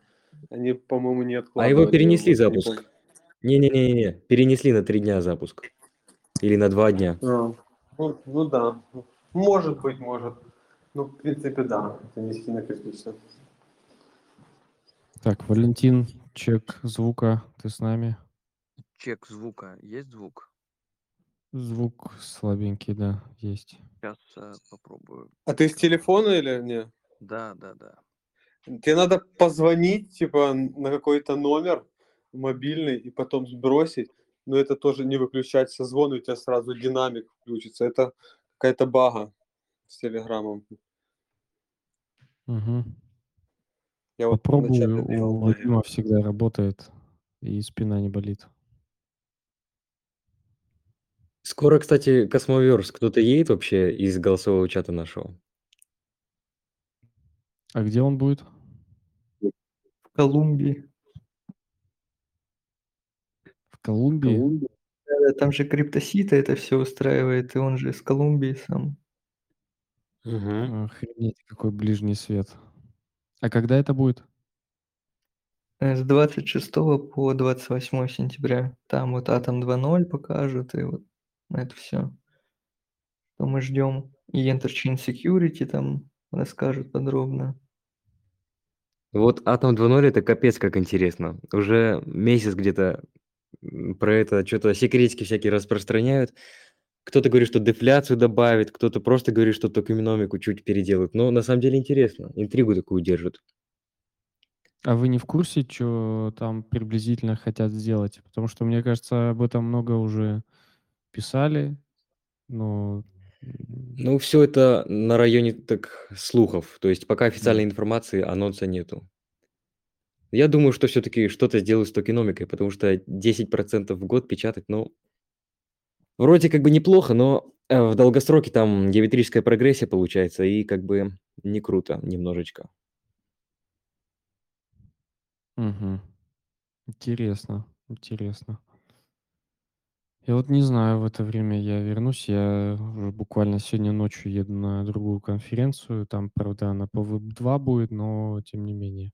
Они, 0.50 0.72
по-моему, 0.72 1.22
не 1.22 1.36
А 1.36 1.40
откладывали. 1.40 1.80
его 1.80 1.90
перенесли 1.90 2.30
не 2.30 2.36
запуск. 2.36 2.84
Не-не-не, 3.42 4.12
перенесли 4.26 4.72
на 4.72 4.82
три 4.82 5.00
дня 5.00 5.20
запуск. 5.20 5.70
Или 6.40 6.56
на 6.56 6.68
два 6.68 6.90
дня. 6.92 7.18
А, 7.22 7.52
ну, 7.98 8.20
ну 8.24 8.44
да. 8.46 8.80
Может 9.32 9.80
быть, 9.80 9.98
может. 9.98 10.34
Ну, 10.94 11.04
в 11.04 11.16
принципе, 11.16 11.62
да. 11.62 11.98
Это 12.02 12.20
не 12.20 12.32
сильно 12.32 12.62
критично. 12.62 13.14
Так, 15.22 15.48
Валентин, 15.48 16.08
чек 16.34 16.78
звука, 16.82 17.44
ты 17.62 17.68
с 17.68 17.78
нами? 17.80 18.16
Чек 18.96 19.26
звука. 19.26 19.78
Есть 19.82 20.10
звук? 20.10 20.52
Звук 21.52 22.12
слабенький, 22.20 22.94
да, 22.94 23.22
есть. 23.38 23.78
Сейчас 24.00 24.18
э, 24.36 24.52
попробую. 24.70 25.30
А 25.46 25.54
ты 25.54 25.68
с 25.68 25.74
телефона 25.74 26.28
или 26.28 26.60
не? 26.62 26.92
Да, 27.20 27.54
да, 27.54 27.74
да. 27.74 27.98
Тебе 28.64 28.96
надо 28.96 29.20
позвонить, 29.38 30.16
типа, 30.18 30.52
на 30.52 30.90
какой-то 30.90 31.36
номер 31.36 31.86
мобильный 32.32 32.98
и 32.98 33.10
потом 33.10 33.46
сбросить. 33.46 34.10
Но 34.46 34.56
это 34.56 34.76
тоже 34.76 35.04
не 35.04 35.16
выключать 35.16 35.70
созвон, 35.70 36.14
и 36.14 36.18
у 36.18 36.20
тебя 36.20 36.36
сразу 36.36 36.74
динамик 36.74 37.26
включится. 37.40 37.84
Это 37.86 38.12
какая-то 38.58 38.86
бага 38.86 39.32
с 39.86 39.98
телеграммом. 39.98 40.66
Угу. 42.46 42.84
Я 44.18 44.28
вот 44.28 44.42
делал 44.42 45.36
у. 45.36 45.40
Вадима 45.40 45.82
всегда 45.82 46.20
работает, 46.20 46.90
и 47.40 47.60
спина 47.62 48.00
не 48.00 48.08
болит. 48.08 48.48
Скоро, 51.42 51.78
кстати, 51.78 52.26
Cosmoverse. 52.26 52.90
Кто-то 52.92 53.20
едет 53.20 53.48
вообще 53.48 53.94
из 53.94 54.18
голосового 54.18 54.68
чата 54.68 54.92
нашего? 54.92 55.34
А 57.72 57.82
где 57.82 58.02
он 58.02 58.18
будет? 58.18 58.42
В 59.40 59.50
Колумбии. 60.12 60.90
В 63.70 63.78
Колумбии? 63.80 64.68
Да, 65.06 65.32
там 65.38 65.52
же 65.52 65.64
криптосита 65.64 66.34
это 66.36 66.56
все 66.56 66.76
устраивает, 66.76 67.54
и 67.54 67.58
он 67.58 67.78
же 67.78 67.90
из 67.90 68.02
Колумбии 68.02 68.54
сам. 68.66 68.96
Угу. 70.24 70.84
Охренеть, 70.84 71.42
какой 71.46 71.70
ближний 71.70 72.14
свет. 72.14 72.48
А 73.40 73.50
когда 73.50 73.76
это 73.78 73.94
будет? 73.94 74.24
Э, 75.80 75.96
С 75.96 76.02
26 76.02 76.72
по 77.12 77.34
28 77.34 78.08
сентября. 78.08 78.76
Там 78.86 79.12
вот 79.12 79.28
Атом 79.28 79.60
2.0 79.60 80.04
покажут, 80.06 80.74
и 80.74 80.82
вот 80.82 81.02
это 81.52 81.74
все. 81.74 82.12
Что 83.34 83.46
мы 83.46 83.60
ждем. 83.60 84.12
И 84.32 84.48
Interchain 84.50 84.96
Security 84.96 85.64
там 85.64 86.10
расскажут 86.30 86.92
подробно. 86.92 87.58
Вот 89.12 89.40
Атом 89.46 89.74
2.0 89.74 90.06
это 90.06 90.22
капец 90.22 90.58
как 90.58 90.76
интересно. 90.76 91.38
Уже 91.52 92.02
месяц 92.04 92.54
где-то 92.54 93.02
про 93.98 94.14
это 94.14 94.46
что-то 94.46 94.74
секретики 94.74 95.24
всякие 95.24 95.52
распространяют. 95.52 96.34
Кто-то 97.08 97.30
говорит, 97.30 97.48
что 97.48 97.58
дефляцию 97.58 98.18
добавит, 98.18 98.70
кто-то 98.70 99.00
просто 99.00 99.32
говорит, 99.32 99.54
что 99.54 99.70
токеномику 99.70 100.38
чуть 100.38 100.62
переделают. 100.62 101.14
Но 101.14 101.30
на 101.30 101.40
самом 101.40 101.62
деле 101.62 101.78
интересно. 101.78 102.30
Интригу 102.34 102.74
такую 102.74 103.00
держат. 103.00 103.42
А 104.84 104.94
вы 104.94 105.08
не 105.08 105.16
в 105.16 105.24
курсе, 105.24 105.62
что 105.66 106.34
там 106.36 106.62
приблизительно 106.62 107.34
хотят 107.34 107.72
сделать? 107.72 108.20
Потому 108.24 108.46
что, 108.46 108.66
мне 108.66 108.82
кажется, 108.82 109.30
об 109.30 109.40
этом 109.40 109.64
много 109.64 109.92
уже 109.92 110.42
писали, 111.10 111.78
но... 112.46 113.04
Ну, 113.40 114.18
все 114.18 114.42
это 114.42 114.84
на 114.86 115.16
районе 115.16 115.54
так 115.54 116.10
слухов. 116.14 116.76
То 116.78 116.90
есть 116.90 117.06
пока 117.06 117.24
официальной 117.24 117.64
информации, 117.64 118.20
анонса 118.20 118.66
нету. 118.66 119.08
Я 120.30 120.46
думаю, 120.46 120.72
что 120.72 120.86
все-таки 120.88 121.28
что-то 121.28 121.58
сделают 121.60 121.88
с 121.88 121.92
токеномикой, 121.92 122.46
потому 122.46 122.70
что 122.70 122.96
10% 122.96 123.94
в 123.94 124.04
год 124.04 124.28
печатать, 124.28 124.64
ну, 124.68 124.92
вроде 126.18 126.50
как 126.50 126.62
бы 126.62 126.70
неплохо, 126.70 127.14
но 127.14 127.52
э, 127.68 127.80
в 127.82 127.94
долгосроке 127.94 128.50
там 128.50 128.90
геометрическая 128.90 129.42
прогрессия 129.42 129.86
получается, 129.88 130.44
и 130.44 130.64
как 130.64 130.84
бы 130.84 131.12
не 131.44 131.60
круто 131.60 132.00
немножечко. 132.02 132.68
Мгм. 135.56 136.00
Интересно, 136.88 137.66
интересно. 137.88 138.60
Я 140.26 140.36
вот 140.36 140.48
не 140.48 140.62
знаю, 140.62 141.00
в 141.00 141.04
это 141.04 141.24
время 141.24 141.60
я 141.60 141.80
вернусь. 141.82 142.28
Я 142.28 142.76
уже 142.78 143.10
буквально 143.10 143.58
сегодня 143.58 143.90
ночью 143.92 144.30
еду 144.32 144.52
на 144.52 144.84
другую 144.84 145.20
конференцию. 145.20 146.06
Там, 146.06 146.30
правда, 146.32 146.68
она 146.70 146.86
по 146.86 147.00
Web2 147.00 147.58
будет, 147.58 147.90
но 147.90 148.40
тем 148.44 148.64
не 148.64 148.74
менее. 148.74 149.10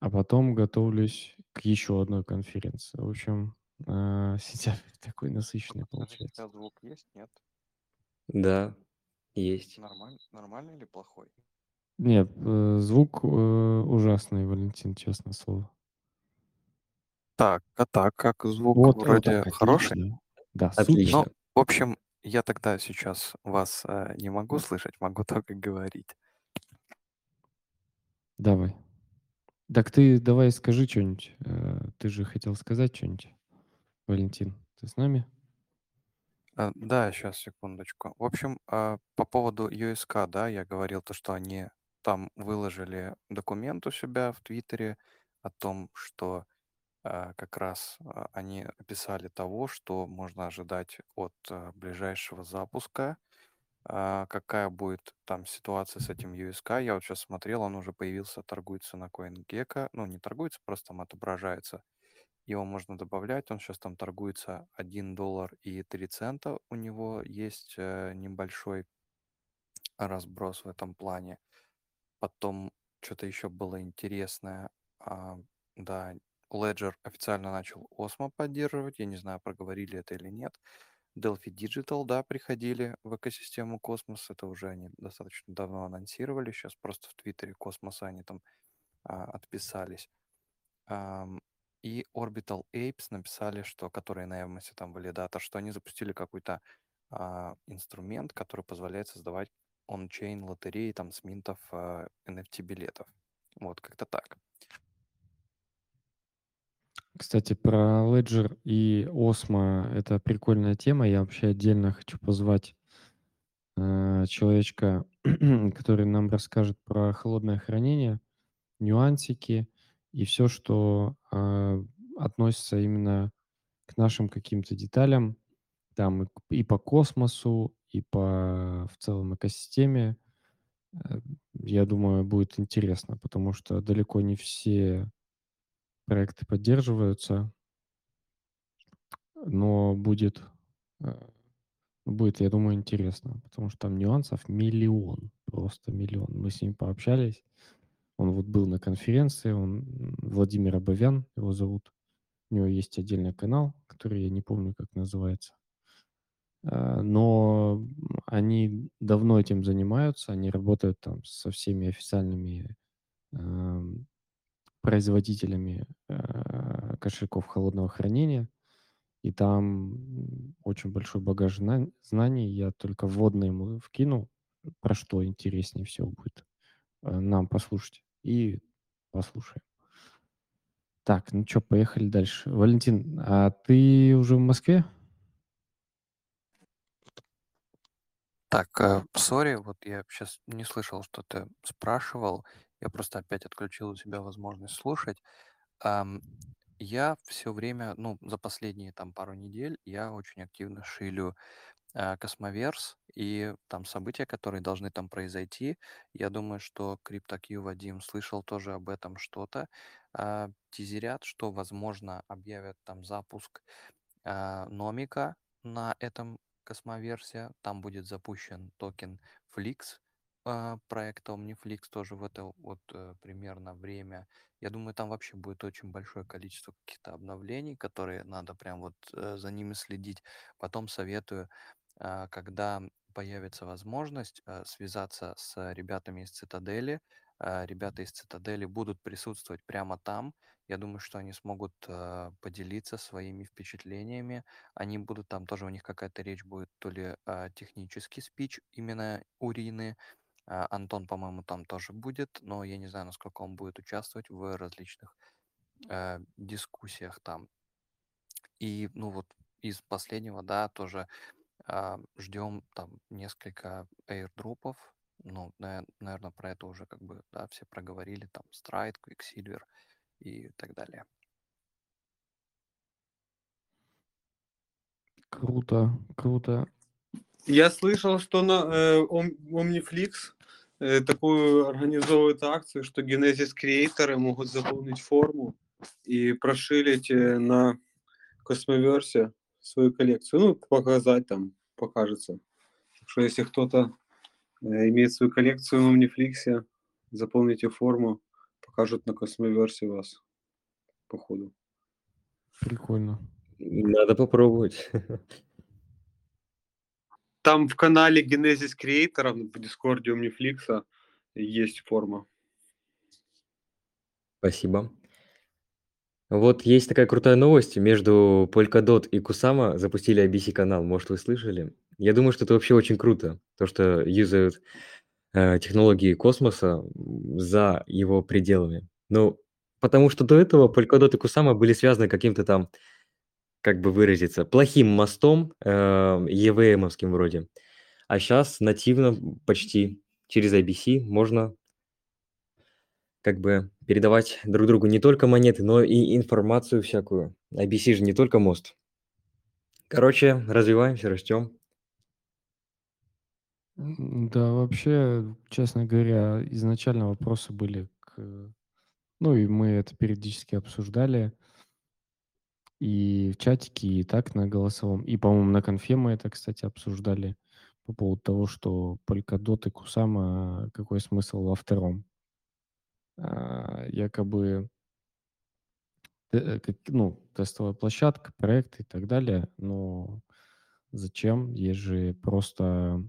А 0.00 0.10
потом 0.10 0.54
готовлюсь 0.54 1.34
к 1.54 1.62
еще 1.62 2.02
одной 2.02 2.24
конференции. 2.24 2.98
В 3.00 3.08
общем, 3.08 3.54
а, 3.86 4.38
сентябрь 4.38 4.78
такой 5.00 5.30
насыщенный 5.30 5.86
получается. 5.86 6.28
сейчас 6.36 6.52
звук 6.52 6.78
есть? 6.82 7.06
Нет? 7.14 7.30
Да, 8.28 8.74
есть. 9.34 9.78
Нормально, 9.78 10.18
нормальный 10.32 10.76
или 10.76 10.84
плохой? 10.84 11.28
Нет, 11.98 12.30
э, 12.36 12.78
звук 12.80 13.20
э, 13.22 13.26
ужасный, 13.26 14.46
Валентин, 14.46 14.94
честное 14.94 15.32
слово. 15.32 15.70
Так, 17.36 17.62
а 17.76 17.86
так 17.86 18.14
как 18.16 18.44
звук 18.44 18.76
Вот, 18.76 18.96
вот 18.96 19.06
вроде 19.06 19.42
так, 19.42 19.54
хороший? 19.54 19.92
отлично. 19.92 20.18
Да. 20.54 20.72
Отлично. 20.76 21.18
Ну, 21.18 21.26
в 21.54 21.60
общем, 21.60 21.98
я 22.22 22.42
тогда 22.42 22.78
сейчас 22.78 23.34
вас 23.42 23.82
э, 23.86 24.14
не 24.18 24.30
могу 24.30 24.58
слышать, 24.58 24.94
могу 25.00 25.24
только 25.24 25.54
говорить. 25.54 26.16
Давай. 28.38 28.76
Так 29.72 29.90
ты 29.90 30.20
давай 30.20 30.50
скажи 30.50 30.86
что-нибудь. 30.86 31.34
Э, 31.44 31.80
Ты 31.98 32.08
же 32.08 32.24
хотел 32.24 32.54
сказать 32.54 32.94
что-нибудь. 32.96 33.28
Валентин, 34.12 34.52
ты 34.78 34.86
с 34.88 34.96
нами? 34.98 35.26
Э, 36.56 36.70
Да, 36.74 37.10
сейчас, 37.12 37.38
секундочку. 37.38 38.14
В 38.18 38.24
общем, 38.24 38.58
а, 38.66 38.98
по 39.16 39.24
поводу 39.24 39.68
USK, 39.68 40.26
да, 40.26 40.48
я 40.48 40.64
говорил 40.64 41.02
то, 41.02 41.14
что 41.14 41.32
они 41.32 41.68
там 42.02 42.30
выложили 42.36 43.14
документ 43.30 43.86
у 43.86 43.90
себя 43.90 44.32
в 44.32 44.40
Твиттере 44.40 44.96
о 45.42 45.50
том, 45.50 45.88
что 45.94 46.44
а, 47.04 47.34
как 47.34 47.56
раз 47.58 47.98
а, 48.04 48.28
они 48.32 48.64
описали 48.78 49.28
того, 49.28 49.68
что 49.68 50.06
можно 50.08 50.46
ожидать 50.46 50.98
от 51.16 51.34
а, 51.50 51.72
ближайшего 51.74 52.44
запуска, 52.44 53.18
а, 53.84 54.26
какая 54.26 54.68
будет 54.70 55.14
там 55.24 55.46
ситуация 55.46 56.00
с 56.00 56.10
этим 56.10 56.34
USK. 56.34 56.80
Я 56.80 56.94
вот 56.94 57.04
сейчас 57.04 57.20
смотрел, 57.20 57.62
он 57.62 57.76
уже 57.76 57.92
появился, 57.92 58.42
торгуется 58.42 58.96
на 58.96 59.06
CoinGecko. 59.08 59.88
Ну, 59.92 60.06
не 60.06 60.18
торгуется, 60.18 60.60
просто 60.64 60.88
там 60.88 61.00
отображается. 61.02 61.82
Его 62.46 62.64
можно 62.64 62.98
добавлять, 62.98 63.50
он 63.50 63.60
сейчас 63.60 63.78
там 63.78 63.96
торгуется 63.96 64.66
1 64.74 65.14
доллар 65.14 65.52
и 65.62 65.82
3 65.82 66.06
цента. 66.08 66.58
У 66.70 66.74
него 66.74 67.22
есть 67.24 67.74
э, 67.78 68.12
небольшой 68.14 68.84
разброс 69.98 70.64
в 70.64 70.68
этом 70.68 70.94
плане. 70.94 71.38
Потом 72.18 72.72
что-то 73.00 73.26
еще 73.26 73.48
было 73.48 73.80
интересное. 73.80 74.70
А, 75.00 75.38
да, 75.76 76.14
Ledger 76.52 76.94
официально 77.02 77.52
начал 77.52 77.88
Osmo 77.98 78.30
поддерживать. 78.34 78.98
Я 78.98 79.06
не 79.06 79.16
знаю, 79.16 79.40
проговорили 79.40 79.98
это 79.98 80.14
или 80.14 80.28
нет. 80.28 80.54
Delphi 81.18 81.50
Digital, 81.50 82.04
да, 82.06 82.22
приходили 82.22 82.96
в 83.04 83.16
экосистему 83.16 83.78
Космос. 83.78 84.30
Это 84.30 84.46
уже 84.46 84.68
они 84.68 84.90
достаточно 84.98 85.54
давно 85.54 85.84
анонсировали. 85.84 86.52
Сейчас 86.52 86.74
просто 86.74 87.08
в 87.08 87.14
Твиттере 87.14 87.54
Космоса 87.54 88.06
они 88.06 88.22
там 88.22 88.40
а, 89.04 89.24
отписались. 89.24 90.08
И 91.82 92.06
Orbital 92.14 92.64
Apes 92.72 93.08
написали, 93.10 93.62
что, 93.62 93.90
которые 93.90 94.26
на 94.26 94.42
Эвмосе 94.42 94.72
там 94.74 94.92
валидатор, 94.92 95.40
что 95.40 95.58
они 95.58 95.70
запустили 95.70 96.12
какой-то 96.12 96.60
а, 97.10 97.56
инструмент, 97.66 98.32
который 98.32 98.62
позволяет 98.62 99.08
создавать 99.08 99.48
он-чейн 99.86 100.44
лотереи 100.44 100.92
там 100.92 101.12
с 101.12 101.24
минтов 101.24 101.58
а, 101.72 102.08
NFT 102.26 102.62
билетов. 102.62 103.06
Вот, 103.60 103.80
как-то 103.80 104.06
так. 104.06 104.38
Кстати, 107.18 107.52
про 107.52 108.04
Ledger 108.06 108.58
и 108.64 109.06
Osmo 109.10 109.86
это 109.92 110.18
прикольная 110.18 110.74
тема. 110.74 111.06
Я 111.06 111.20
вообще 111.20 111.48
отдельно 111.48 111.92
хочу 111.92 112.18
позвать 112.18 112.74
э, 113.76 114.24
человечка, 114.28 115.04
который 115.74 116.06
нам 116.06 116.30
расскажет 116.30 116.78
про 116.84 117.12
холодное 117.12 117.58
хранение, 117.58 118.18
нюансики 118.80 119.68
и 120.12 120.24
все, 120.24 120.48
что 120.48 121.16
э, 121.32 121.84
относится 122.18 122.78
именно 122.80 123.32
к 123.86 123.96
нашим 123.96 124.28
каким-то 124.28 124.74
деталям, 124.76 125.36
там 125.96 126.28
и 126.50 126.62
по 126.64 126.78
космосу, 126.78 127.74
и 127.90 128.02
по 128.02 128.88
в 128.92 128.98
целом 128.98 129.34
экосистеме. 129.34 130.16
Э, 130.94 131.20
Я 131.54 131.86
думаю, 131.86 132.24
будет 132.24 132.58
интересно, 132.60 133.18
потому 133.18 133.52
что 133.54 133.80
далеко 133.82 134.20
не 134.22 134.36
все 134.36 135.10
проекты 136.06 136.46
поддерживаются, 136.46 137.52
но 139.44 139.94
будет, 139.94 140.42
э, 141.00 141.28
будет, 142.06 142.40
я 142.40 142.50
думаю, 142.50 142.76
интересно, 142.76 143.40
потому 143.44 143.68
что 143.70 143.78
там 143.80 143.98
нюансов 143.98 144.48
миллион, 144.48 145.30
просто 145.46 145.92
миллион. 145.92 146.28
Мы 146.32 146.50
с 146.50 146.62
ним 146.62 146.74
пообщались. 146.74 147.44
Он 148.22 148.30
вот 148.30 148.46
был 148.46 148.68
на 148.68 148.78
конференции, 148.78 149.50
он 149.50 149.84
Владимир 150.22 150.76
Абовян, 150.76 151.26
его 151.36 151.52
зовут. 151.52 151.92
У 152.50 152.54
него 152.54 152.66
есть 152.66 152.96
отдельный 152.96 153.34
канал, 153.34 153.74
который 153.88 154.22
я 154.22 154.30
не 154.30 154.42
помню, 154.42 154.74
как 154.74 154.86
называется. 154.94 155.54
А, 156.64 157.02
Но 157.02 157.84
они 158.26 158.88
давно 159.00 159.40
этим 159.40 159.64
занимаются, 159.64 160.32
они 160.32 160.50
работают 160.50 161.00
там 161.00 161.24
со 161.24 161.50
всеми 161.50 161.88
официальными 161.88 162.76
производителями 164.82 165.86
э, 166.08 166.96
кошельков 167.00 167.46
холодного 167.46 167.88
хранения. 167.88 168.48
И 169.22 169.32
там 169.32 170.54
очень 170.64 170.90
большой 170.90 171.20
багаж 171.20 171.56
зна- 171.58 171.88
знаний. 172.02 172.50
Я 172.50 172.72
только 172.72 173.06
вводные 173.06 173.48
ему 173.48 173.78
вкинул, 173.78 174.28
про 174.80 174.94
что 174.94 175.24
интереснее 175.24 175.86
всего 175.86 176.10
будет 176.10 176.44
э, 177.02 177.18
нам 177.18 177.48
послушать. 177.48 178.04
И 178.22 178.58
послушаем. 179.10 179.62
Так, 181.04 181.32
ну 181.32 181.44
что, 181.46 181.60
поехали 181.60 182.08
дальше. 182.08 182.48
Валентин, 182.48 183.20
а 183.26 183.50
ты 183.50 184.14
уже 184.16 184.36
в 184.36 184.40
Москве? 184.40 184.84
Так, 188.48 188.68
э, 188.80 189.02
сори, 189.14 189.56
вот 189.56 189.78
я 189.84 190.04
сейчас 190.08 190.38
не 190.46 190.64
слышал, 190.64 191.02
что 191.02 191.22
ты 191.22 191.46
спрашивал. 191.64 192.44
Я 192.80 192.88
просто 192.90 193.20
опять 193.20 193.44
отключил 193.46 193.88
у 193.90 193.96
себя 193.96 194.20
возможность 194.20 194.74
слушать. 194.74 195.22
Я 196.78 197.16
все 197.24 197.52
время, 197.52 197.94
ну, 197.96 198.18
за 198.22 198.38
последние 198.38 198.92
там 198.92 199.12
пару 199.12 199.34
недель 199.34 199.78
я 199.84 200.12
очень 200.12 200.42
активно 200.42 200.82
шилю 200.84 201.36
э, 201.94 202.16
Cosmoverse 202.16 202.96
и 203.14 203.54
там 203.68 203.84
события, 203.84 204.26
которые 204.26 204.60
должны 204.60 204.90
там 204.90 205.08
произойти. 205.08 205.78
Я 206.12 206.30
думаю, 206.30 206.60
что 206.60 206.98
CryptoQ 207.04 207.58
Вадим 207.60 208.00
слышал 208.00 208.42
тоже 208.42 208.74
об 208.74 208.88
этом 208.88 209.16
что-то. 209.18 209.68
А, 210.14 210.50
Тизерят, 210.70 211.24
что, 211.24 211.50
возможно, 211.50 212.22
объявят 212.28 212.76
там 212.84 213.04
запуск 213.04 213.62
а, 214.24 214.66
Nomic 214.66 215.24
а 215.24 215.36
на 215.62 215.94
этом 215.98 216.38
Космоверсе. 216.64 217.52
Там 217.62 217.80
будет 217.80 218.06
запущен 218.06 218.72
токен 218.78 219.20
Flix 219.56 219.98
проекта 220.88 221.32
OmniFlix 221.32 221.82
тоже 221.90 222.16
в 222.16 222.24
это 222.24 222.52
вот 222.58 222.80
э, 222.92 223.14
примерно 223.20 223.74
время. 223.74 224.26
Я 224.60 224.70
думаю, 224.70 224.94
там 224.94 225.08
вообще 225.08 225.36
будет 225.36 225.62
очень 225.64 225.90
большое 225.90 226.24
количество 226.24 226.74
каких-то 226.84 227.12
обновлений, 227.12 227.76
которые 227.76 228.24
надо 228.24 228.54
прям 228.54 228.80
вот 228.80 228.94
э, 229.14 229.36
за 229.36 229.50
ними 229.52 229.74
следить. 229.74 230.22
Потом 230.58 230.88
советую, 230.88 231.48
когда 231.98 232.82
появится 233.12 233.66
возможность 233.66 234.42
а, 234.46 234.64
связаться 234.64 235.34
с 235.36 235.72
ребятами 235.74 236.22
из 236.22 236.30
Цитадели. 236.30 237.00
А, 237.38 237.66
Ребята 237.66 238.02
из 238.02 238.10
Цитадели 238.10 238.64
будут 238.64 239.00
присутствовать 239.02 239.62
прямо 239.64 239.98
там, 239.98 240.34
я 240.68 240.78
думаю, 240.78 241.00
что 241.00 241.18
они 241.18 241.32
смогут 241.32 241.74
э, 241.88 242.30
поделиться 242.40 242.96
своими 242.96 243.44
впечатлениями. 243.44 244.44
Они 244.74 244.96
будут 244.96 245.28
там 245.28 245.44
тоже, 245.44 245.66
у 245.66 245.68
них 245.68 245.82
какая-то 245.82 246.22
речь 246.22 246.44
будет, 246.44 246.70
то 246.78 246.88
ли 246.88 247.16
э, 247.26 247.50
технический 247.54 248.20
спич 248.22 248.60
именно 248.72 249.22
Урины. 249.38 249.96
А, 250.46 250.66
Антон, 250.70 251.06
по-моему, 251.06 251.42
там 251.42 251.64
тоже 251.64 251.92
будет, 251.92 252.38
но 252.42 252.64
я 252.64 252.78
не 252.78 252.88
знаю, 252.88 253.06
насколько 253.06 253.42
он 253.42 253.54
будет 253.56 253.78
участвовать 253.80 254.30
в 254.30 254.56
различных 254.56 255.16
э, 255.90 256.20
дискуссиях 256.36 257.20
там. 257.20 257.48
И, 258.58 258.88
ну 258.94 259.10
вот, 259.10 259.26
из 259.60 259.82
последнего, 259.82 260.42
да, 260.42 260.68
тоже 260.68 261.06
а, 261.66 261.98
ждем 262.16 262.62
там 262.74 262.90
несколько 263.10 263.86
airdropов. 264.08 264.76
Ну, 265.24 265.52
наверное, 265.58 266.32
про 266.32 266.50
это 266.50 266.66
уже 266.66 266.86
как 266.86 267.00
бы, 267.00 267.22
да, 267.32 267.46
все 267.48 267.64
проговорили, 267.66 268.28
там, 268.32 268.44
Stride, 268.50 268.96
Quicksilver 269.00 269.60
и 270.20 270.50
так 270.56 270.74
далее. 270.74 271.04
Круто, 275.28 275.98
круто. 276.16 276.66
Я 277.46 277.70
слышал, 277.70 278.18
что 278.18 278.42
на 278.42 278.68
э, 278.72 279.00
Omniflix 279.00 280.12
э, 280.78 281.00
такую 281.00 281.68
организовывают 281.68 282.42
акцию, 282.42 282.84
что 282.84 283.02
Genesis 283.02 283.52
креаторы 283.54 284.16
могут 284.18 284.48
заполнить 284.48 285.00
форму 285.00 285.56
и 286.04 286.32
прошилить 286.34 287.10
э, 287.10 287.38
на 287.38 287.78
Космоверсе 288.44 289.32
свою 289.62 289.92
коллекцию. 289.92 290.40
Ну, 290.40 290.54
показать 290.54 291.26
там, 291.26 291.54
покажется. 291.76 292.38
Так 292.98 293.08
что 293.08 293.22
если 293.22 293.44
кто-то 293.44 293.96
э, 294.60 294.88
имеет 294.88 295.12
свою 295.12 295.32
коллекцию 295.32 295.82
в 295.82 295.94
Omniflix, 295.94 296.64
заполните 297.10 297.68
форму, 297.68 298.20
покажут 298.60 299.06
на 299.06 299.14
Космоверсе 299.14 299.88
вас 299.88 300.22
по 301.08 301.18
ходу. 301.18 301.52
Прикольно. 302.60 303.18
Надо 303.58 304.14
попробовать. 304.14 304.90
Там 307.42 307.66
в 307.66 307.74
канале 307.74 308.24
Genesis 308.24 308.76
креаторов 308.76 309.36
в 309.36 309.58
Дискорде 309.58 310.12
Omniflix 310.12 310.84
есть 311.34 311.80
форма. 311.80 312.26
Спасибо. 314.38 314.92
Вот 316.32 316.62
есть 316.62 316.88
такая 316.88 317.04
крутая 317.04 317.36
новость. 317.36 317.76
Между 317.76 318.48
Polkadot 318.50 319.06
и 319.06 319.18
Kusama 319.18 319.76
запустили 319.76 320.24
IBC-канал. 320.24 320.82
Может, 320.82 321.10
вы 321.10 321.18
слышали? 321.18 321.74
Я 321.98 322.14
думаю, 322.14 322.32
что 322.32 322.46
это 322.46 322.54
вообще 322.54 322.74
очень 322.74 322.96
круто. 322.96 323.38
То, 323.58 323.66
что 323.66 324.00
юзают 324.00 324.62
э, 325.34 325.58
технологии 325.58 326.14
космоса 326.14 326.84
за 326.94 327.84
его 327.86 328.22
пределами. 328.22 328.88
Ну, 329.10 329.38
потому 329.78 330.08
что 330.08 330.24
до 330.24 330.38
этого 330.38 330.72
Polkadot 330.72 331.14
и 331.14 331.18
Kusama 331.18 331.52
были 331.52 331.74
связаны 331.74 332.08
каким-то 332.08 332.44
там, 332.44 332.70
как 333.60 333.82
бы 333.82 333.92
выразиться, 333.92 334.46
плохим 334.46 334.86
мостом, 334.86 335.52
э, 335.62 335.68
EVM-овским 335.68 337.10
вроде. 337.10 337.46
А 338.08 338.18
сейчас 338.18 338.58
нативно 338.58 339.14
почти 339.44 340.00
через 340.28 340.54
IBC 340.54 341.00
можно 341.04 341.54
как 343.20 343.38
бы 343.38 343.70
передавать 343.92 344.40
друг 344.44 344.66
другу 344.66 344.86
не 344.86 345.00
только 345.00 345.26
монеты, 345.26 345.62
но 345.62 345.82
и 345.82 346.16
информацию 346.16 346.80
всякую. 346.80 347.36
IBC 347.52 347.96
же 347.96 348.02
не 348.02 348.14
только 348.14 348.38
мост. 348.38 348.74
Короче, 349.86 350.42
развиваемся, 350.48 351.10
растем. 351.10 351.52
Да, 353.76 354.50
вообще, 354.52 355.36
честно 355.50 355.84
говоря, 355.84 356.42
изначально 356.52 357.08
вопросы 357.08 357.52
были 357.52 357.86
к... 358.00 358.54
Ну, 359.20 359.36
и 359.36 359.46
мы 359.46 359.66
это 359.66 359.94
периодически 359.94 360.54
обсуждали. 360.54 361.34
И 362.80 363.32
в 363.34 363.36
чатике, 363.36 363.88
и 363.88 364.04
так 364.04 364.34
на 364.34 364.48
голосовом. 364.48 365.02
И, 365.02 365.18
по-моему, 365.18 365.50
на 365.50 365.60
конфе 365.60 365.96
мы 365.96 366.12
это, 366.12 366.30
кстати, 366.30 366.64
обсуждали 366.64 367.36
по 367.84 367.92
поводу 367.92 368.22
того, 368.22 368.46
что 368.46 368.96
Polkadot 369.06 369.68
и 369.68 369.70
Kusama, 369.70 370.70
какой 370.70 370.98
смысл 371.00 371.42
во 371.42 371.54
втором. 371.54 372.06
А, 373.18 373.86
якобы 373.88 374.68
э, 376.32 376.58
ну, 376.88 377.22
тестовая 377.34 377.72
площадка, 377.72 378.32
проект 378.36 378.80
и 378.80 378.84
так 378.84 379.06
далее, 379.06 379.48
но 379.58 380.20
зачем? 380.92 381.52
Есть 381.54 381.80
же 381.80 382.14
просто, 382.14 383.02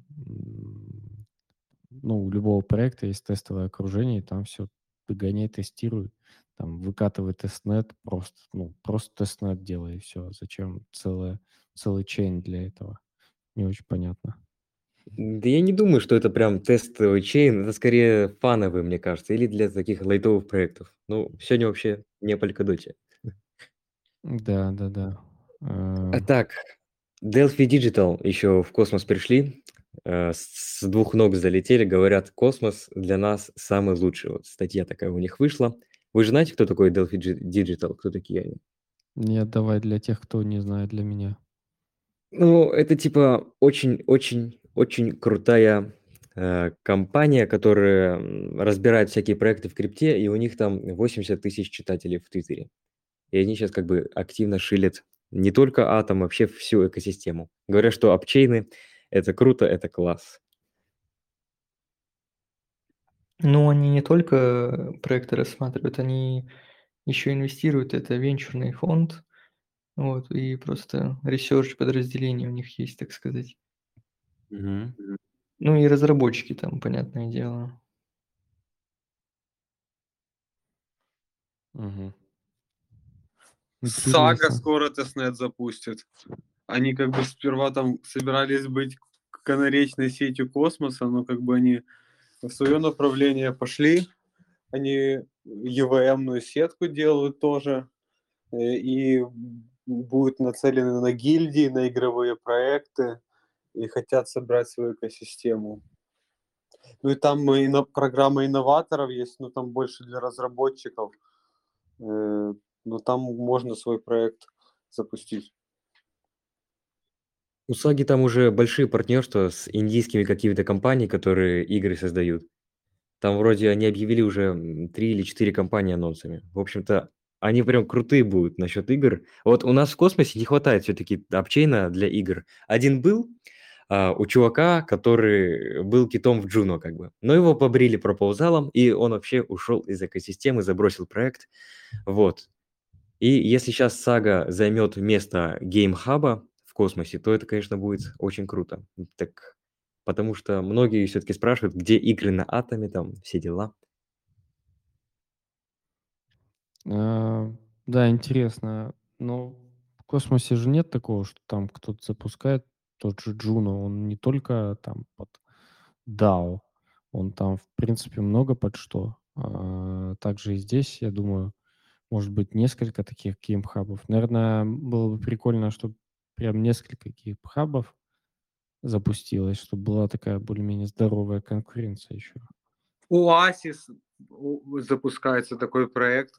ну, 1.90 2.24
у 2.26 2.30
любого 2.32 2.62
проекта 2.62 3.08
есть 3.08 3.26
тестовое 3.26 3.66
окружение, 3.68 4.20
и 4.20 4.24
там 4.24 4.44
все 4.46 4.68
догоняй, 5.08 5.48
тестируй, 5.50 6.12
там 6.58 6.80
выкатывай 6.82 7.34
тестнет, 7.34 7.94
просто, 8.04 8.40
ну, 8.54 8.76
просто 8.82 9.14
тестнет 9.16 9.64
делай, 9.64 9.98
и 9.98 10.00
все. 10.00 10.32
Зачем 10.32 10.86
целое, 10.92 11.40
целый 11.74 12.04
чейн 12.04 12.42
для 12.42 12.68
этого? 12.68 13.00
Не 13.56 13.66
очень 13.66 13.86
понятно. 13.88 14.43
Да 15.06 15.50
я 15.50 15.62
не 15.62 15.74
думаю, 15.74 16.00
что 16.02 16.16
это 16.16 16.30
прям 16.30 16.60
тестовый 16.60 17.22
чейн, 17.22 17.64
это 17.64 17.74
скорее 17.74 18.30
фановый, 18.40 18.84
мне 18.84 19.00
кажется, 19.00 19.34
или 19.34 19.48
для 19.48 19.70
таких 19.70 20.02
лайтовых 20.06 20.48
проектов. 20.48 20.94
Ну, 21.08 21.32
сегодня 21.40 21.68
вообще 21.68 22.04
не 22.22 22.34
о 22.34 22.38
Polkadot. 22.38 22.80
Да, 24.24 24.72
да, 24.72 24.90
да. 24.90 25.20
А 25.62 26.18
Э, 26.18 26.22
так, 26.22 26.54
Delphi 27.24 27.68
Digital 27.68 28.20
еще 28.26 28.64
в 28.64 28.72
космос 28.72 29.06
пришли, 29.06 29.64
э, 30.06 30.32
с 30.34 30.64
с 30.84 30.88
двух 30.88 31.14
ног 31.14 31.36
залетели, 31.36 31.86
говорят, 31.86 32.32
космос 32.32 32.90
для 32.96 33.18
нас 33.18 33.52
самый 33.56 33.96
лучший. 33.96 34.32
Вот 34.32 34.46
статья 34.46 34.86
такая 34.86 35.12
у 35.12 35.20
них 35.20 35.40
вышла. 35.40 35.76
Вы 36.14 36.24
же 36.24 36.32
знаете, 36.32 36.54
кто 36.54 36.66
такой 36.66 36.92
Delphi 36.92 37.14
Gi- 37.18 37.40
Digital? 37.40 37.96
Кто 37.96 38.10
такие 38.10 38.42
они? 38.42 38.58
Нет, 39.16 39.50
давай 39.50 39.80
для 39.80 40.00
тех, 40.00 40.20
кто 40.20 40.44
не 40.44 40.60
знает, 40.60 40.90
для 40.90 41.04
меня. 41.04 41.38
Ну, 42.32 42.72
это 42.72 42.96
типа 42.96 43.48
очень-очень-очень 44.76 45.20
крутая 45.20 45.94
э, 46.36 46.72
компания, 46.84 47.48
которая 47.48 48.18
разбирает 48.58 49.10
всякие 49.10 49.36
проекты 49.36 49.70
в 49.70 49.74
крипте, 49.74 50.20
и 50.20 50.28
у 50.28 50.36
них 50.36 50.58
там 50.58 50.80
80 50.80 51.42
тысяч 51.42 51.70
читателей 51.70 52.20
в 52.20 52.30
Твиттере. 52.30 52.70
И 53.32 53.38
они 53.38 53.56
сейчас 53.56 53.72
как 53.72 53.86
бы 53.86 54.10
активно 54.16 54.60
шилят 54.60 55.04
не 55.32 55.52
только 55.52 55.98
атом, 55.98 56.20
вообще 56.20 56.46
всю 56.46 56.88
экосистему. 56.88 57.50
Говорят, 57.68 57.94
что 57.94 58.14
апчейны– 58.14 58.68
это 59.10 59.34
круто, 59.34 59.66
это 59.66 59.90
класс. 59.90 60.40
Ну, 63.40 63.70
они 63.70 63.90
не 63.90 64.02
только 64.02 64.94
проекты 65.02 65.36
рассматривают, 65.36 66.00
они 66.00 66.48
еще 67.06 67.34
инвестируют. 67.34 67.94
Это 67.94 68.16
венчурный 68.16 68.72
фонд, 68.72 69.24
вот, 69.96 70.32
и 70.32 70.56
просто 70.56 71.20
research 71.24 71.76
подразделение 71.76 72.48
у 72.48 72.52
них 72.52 72.80
есть, 72.80 72.98
так 72.98 73.12
сказать. 73.12 73.56
Мгм. 74.54 74.96
Ну 75.60 75.76
и 75.78 75.88
разработчики 75.88 76.54
там, 76.54 76.80
понятное 76.80 77.32
дело. 77.32 77.72
Мгм. 81.74 82.14
Сага 83.84 84.34
Интересно. 84.34 84.56
скоро 84.58 84.90
тестнет 84.90 85.36
запустит. 85.36 86.06
Они 86.68 86.94
как 86.94 87.10
бы 87.10 87.24
сперва 87.24 87.72
там 87.72 88.00
собирались 88.04 88.68
быть 88.68 88.96
канаречной 89.32 90.10
сетью 90.10 90.50
космоса, 90.50 91.06
но 91.08 91.26
как 91.26 91.42
бы 91.42 91.56
они 91.56 91.82
в 92.42 92.50
свое 92.50 92.78
направление 92.78 93.52
пошли. 93.54 94.08
Они 94.72 95.20
EVM-ную 95.46 96.42
сетку 96.42 96.88
делают 96.88 97.40
тоже. 97.40 97.90
э, 98.52 98.58
И 98.78 99.24
будут 99.86 100.40
нацелены 100.40 101.02
на 101.02 101.12
гильдии, 101.12 101.68
на 101.70 101.88
игровые 101.88 102.36
проекты 102.36 103.20
и 103.74 103.88
хотят 103.88 104.28
собрать 104.30 104.70
свою 104.70 104.94
экосистему. 104.94 105.82
Ну 107.02 107.10
и 107.12 107.16
там 107.16 107.40
и 107.54 107.66
ино- 107.66 107.86
программа 107.86 108.46
инноваторов 108.46 109.10
есть, 109.10 109.40
но 109.40 109.50
там 109.50 109.72
больше 109.72 110.04
для 110.04 110.20
разработчиков. 110.20 111.12
Э, 112.00 112.54
Но 112.86 113.00
там 113.00 113.22
можно 113.22 113.76
свой 113.76 114.02
проект 114.02 114.46
запустить. 114.92 115.54
У 117.70 117.74
Саги 117.74 118.04
там 118.04 118.22
уже 118.22 118.52
большие 118.52 118.88
партнерства 118.90 119.50
с 119.50 119.70
индийскими 119.72 120.24
какими-то 120.26 120.64
компаниями, 120.66 121.10
которые 121.10 121.64
игры 121.66 121.96
создают. 121.96 122.44
Там 123.20 123.38
вроде 123.38 123.70
они 123.70 123.86
объявили 123.86 124.22
уже 124.22 124.90
3 124.94 125.12
или 125.12 125.22
4 125.22 125.54
компании 125.54 125.94
анонсами. 125.94 126.42
В 126.54 126.60
общем-то, 126.60 127.10
они 127.40 127.64
прям 127.64 127.88
крутые 127.88 128.26
будут 128.26 128.58
насчет 128.58 128.92
игр. 128.92 129.22
Вот 129.46 129.64
у 129.64 129.72
нас 129.72 129.92
в 129.92 129.96
космосе 129.96 130.40
не 130.40 130.46
хватает 130.46 130.84
все-таки 130.84 131.26
апчейна 131.32 131.90
для 131.90 132.08
игр. 132.08 132.44
Один 132.68 133.02
был 133.02 133.30
а, 133.90 134.14
у 134.14 134.26
чувака, 134.26 134.82
который 134.82 135.84
был 135.84 136.08
китом 136.08 136.42
в 136.42 136.48
Джуно, 136.48 136.80
как 136.80 136.96
бы. 136.96 137.12
Но 137.22 137.34
его 137.36 137.56
побрили 137.56 137.98
пропаузалом, 137.98 138.70
и 138.70 138.92
он 138.92 139.12
вообще 139.12 139.42
ушел 139.42 139.80
из 139.82 140.02
экосистемы, 140.02 140.62
забросил 140.64 141.06
проект. 141.08 141.50
Вот. 142.06 142.50
И 143.20 143.30
если 143.30 143.72
сейчас 143.72 144.00
Сага 144.02 144.46
займет 144.50 144.98
место 144.98 145.58
геймхаба 145.62 146.46
в 146.66 146.74
космосе, 146.74 147.20
то 147.20 147.34
это, 147.34 147.46
конечно, 147.46 147.78
будет 147.78 148.14
очень 148.20 148.48
круто. 148.48 148.84
Так, 149.16 149.58
потому 150.06 150.34
что 150.36 150.62
многие 150.62 151.06
все-таки 151.06 151.34
спрашивают, 151.34 151.76
где 151.76 151.98
игры 151.98 152.32
на 152.32 152.44
атоме, 152.44 152.90
там 152.90 153.14
все 153.24 153.40
дела. 153.40 153.74
А, 156.86 157.52
Да, 157.86 158.10
интересно. 158.10 158.94
Но 159.20 159.56
в 160.00 160.04
космосе 160.06 160.56
же 160.56 160.70
нет 160.70 160.90
такого, 160.90 161.26
что 161.26 161.40
там 161.48 161.68
кто-то 161.70 162.00
запускает 162.04 162.66
тот 163.04 163.20
же 163.20 163.34
Джуно. 163.34 163.84
Он 163.84 164.08
не 164.08 164.16
только 164.16 164.78
там 164.82 165.04
под 165.18 165.30
DAO, 166.08 166.60
он 167.12 167.34
там, 167.34 167.58
в 167.58 167.68
принципе, 167.76 168.22
много 168.22 168.56
под 168.56 168.78
что. 168.78 169.18
А, 169.36 170.16
Также 170.22 170.56
и 170.56 170.58
здесь, 170.58 171.02
я 171.02 171.12
думаю, 171.12 171.52
может 172.10 172.32
быть 172.32 172.56
несколько 172.56 173.04
таких 173.04 173.36
геймхабов. 173.42 174.08
Наверное, 174.08 174.64
было 174.64 175.10
бы 175.10 175.20
прикольно, 175.20 175.70
чтобы 175.70 175.96
прям 176.36 176.62
несколько 176.64 177.10
геймхабов 177.10 177.94
запустилось, 178.84 179.58
чтобы 179.58 179.84
была 179.84 180.08
такая 180.08 180.40
более-менее 180.40 180.88
здоровая 180.88 181.42
конкуренция 181.42 182.16
еще. 182.16 182.36
У- 184.30 184.80
запускается 184.80 185.58
такой 185.58 185.90
проект. 185.90 186.36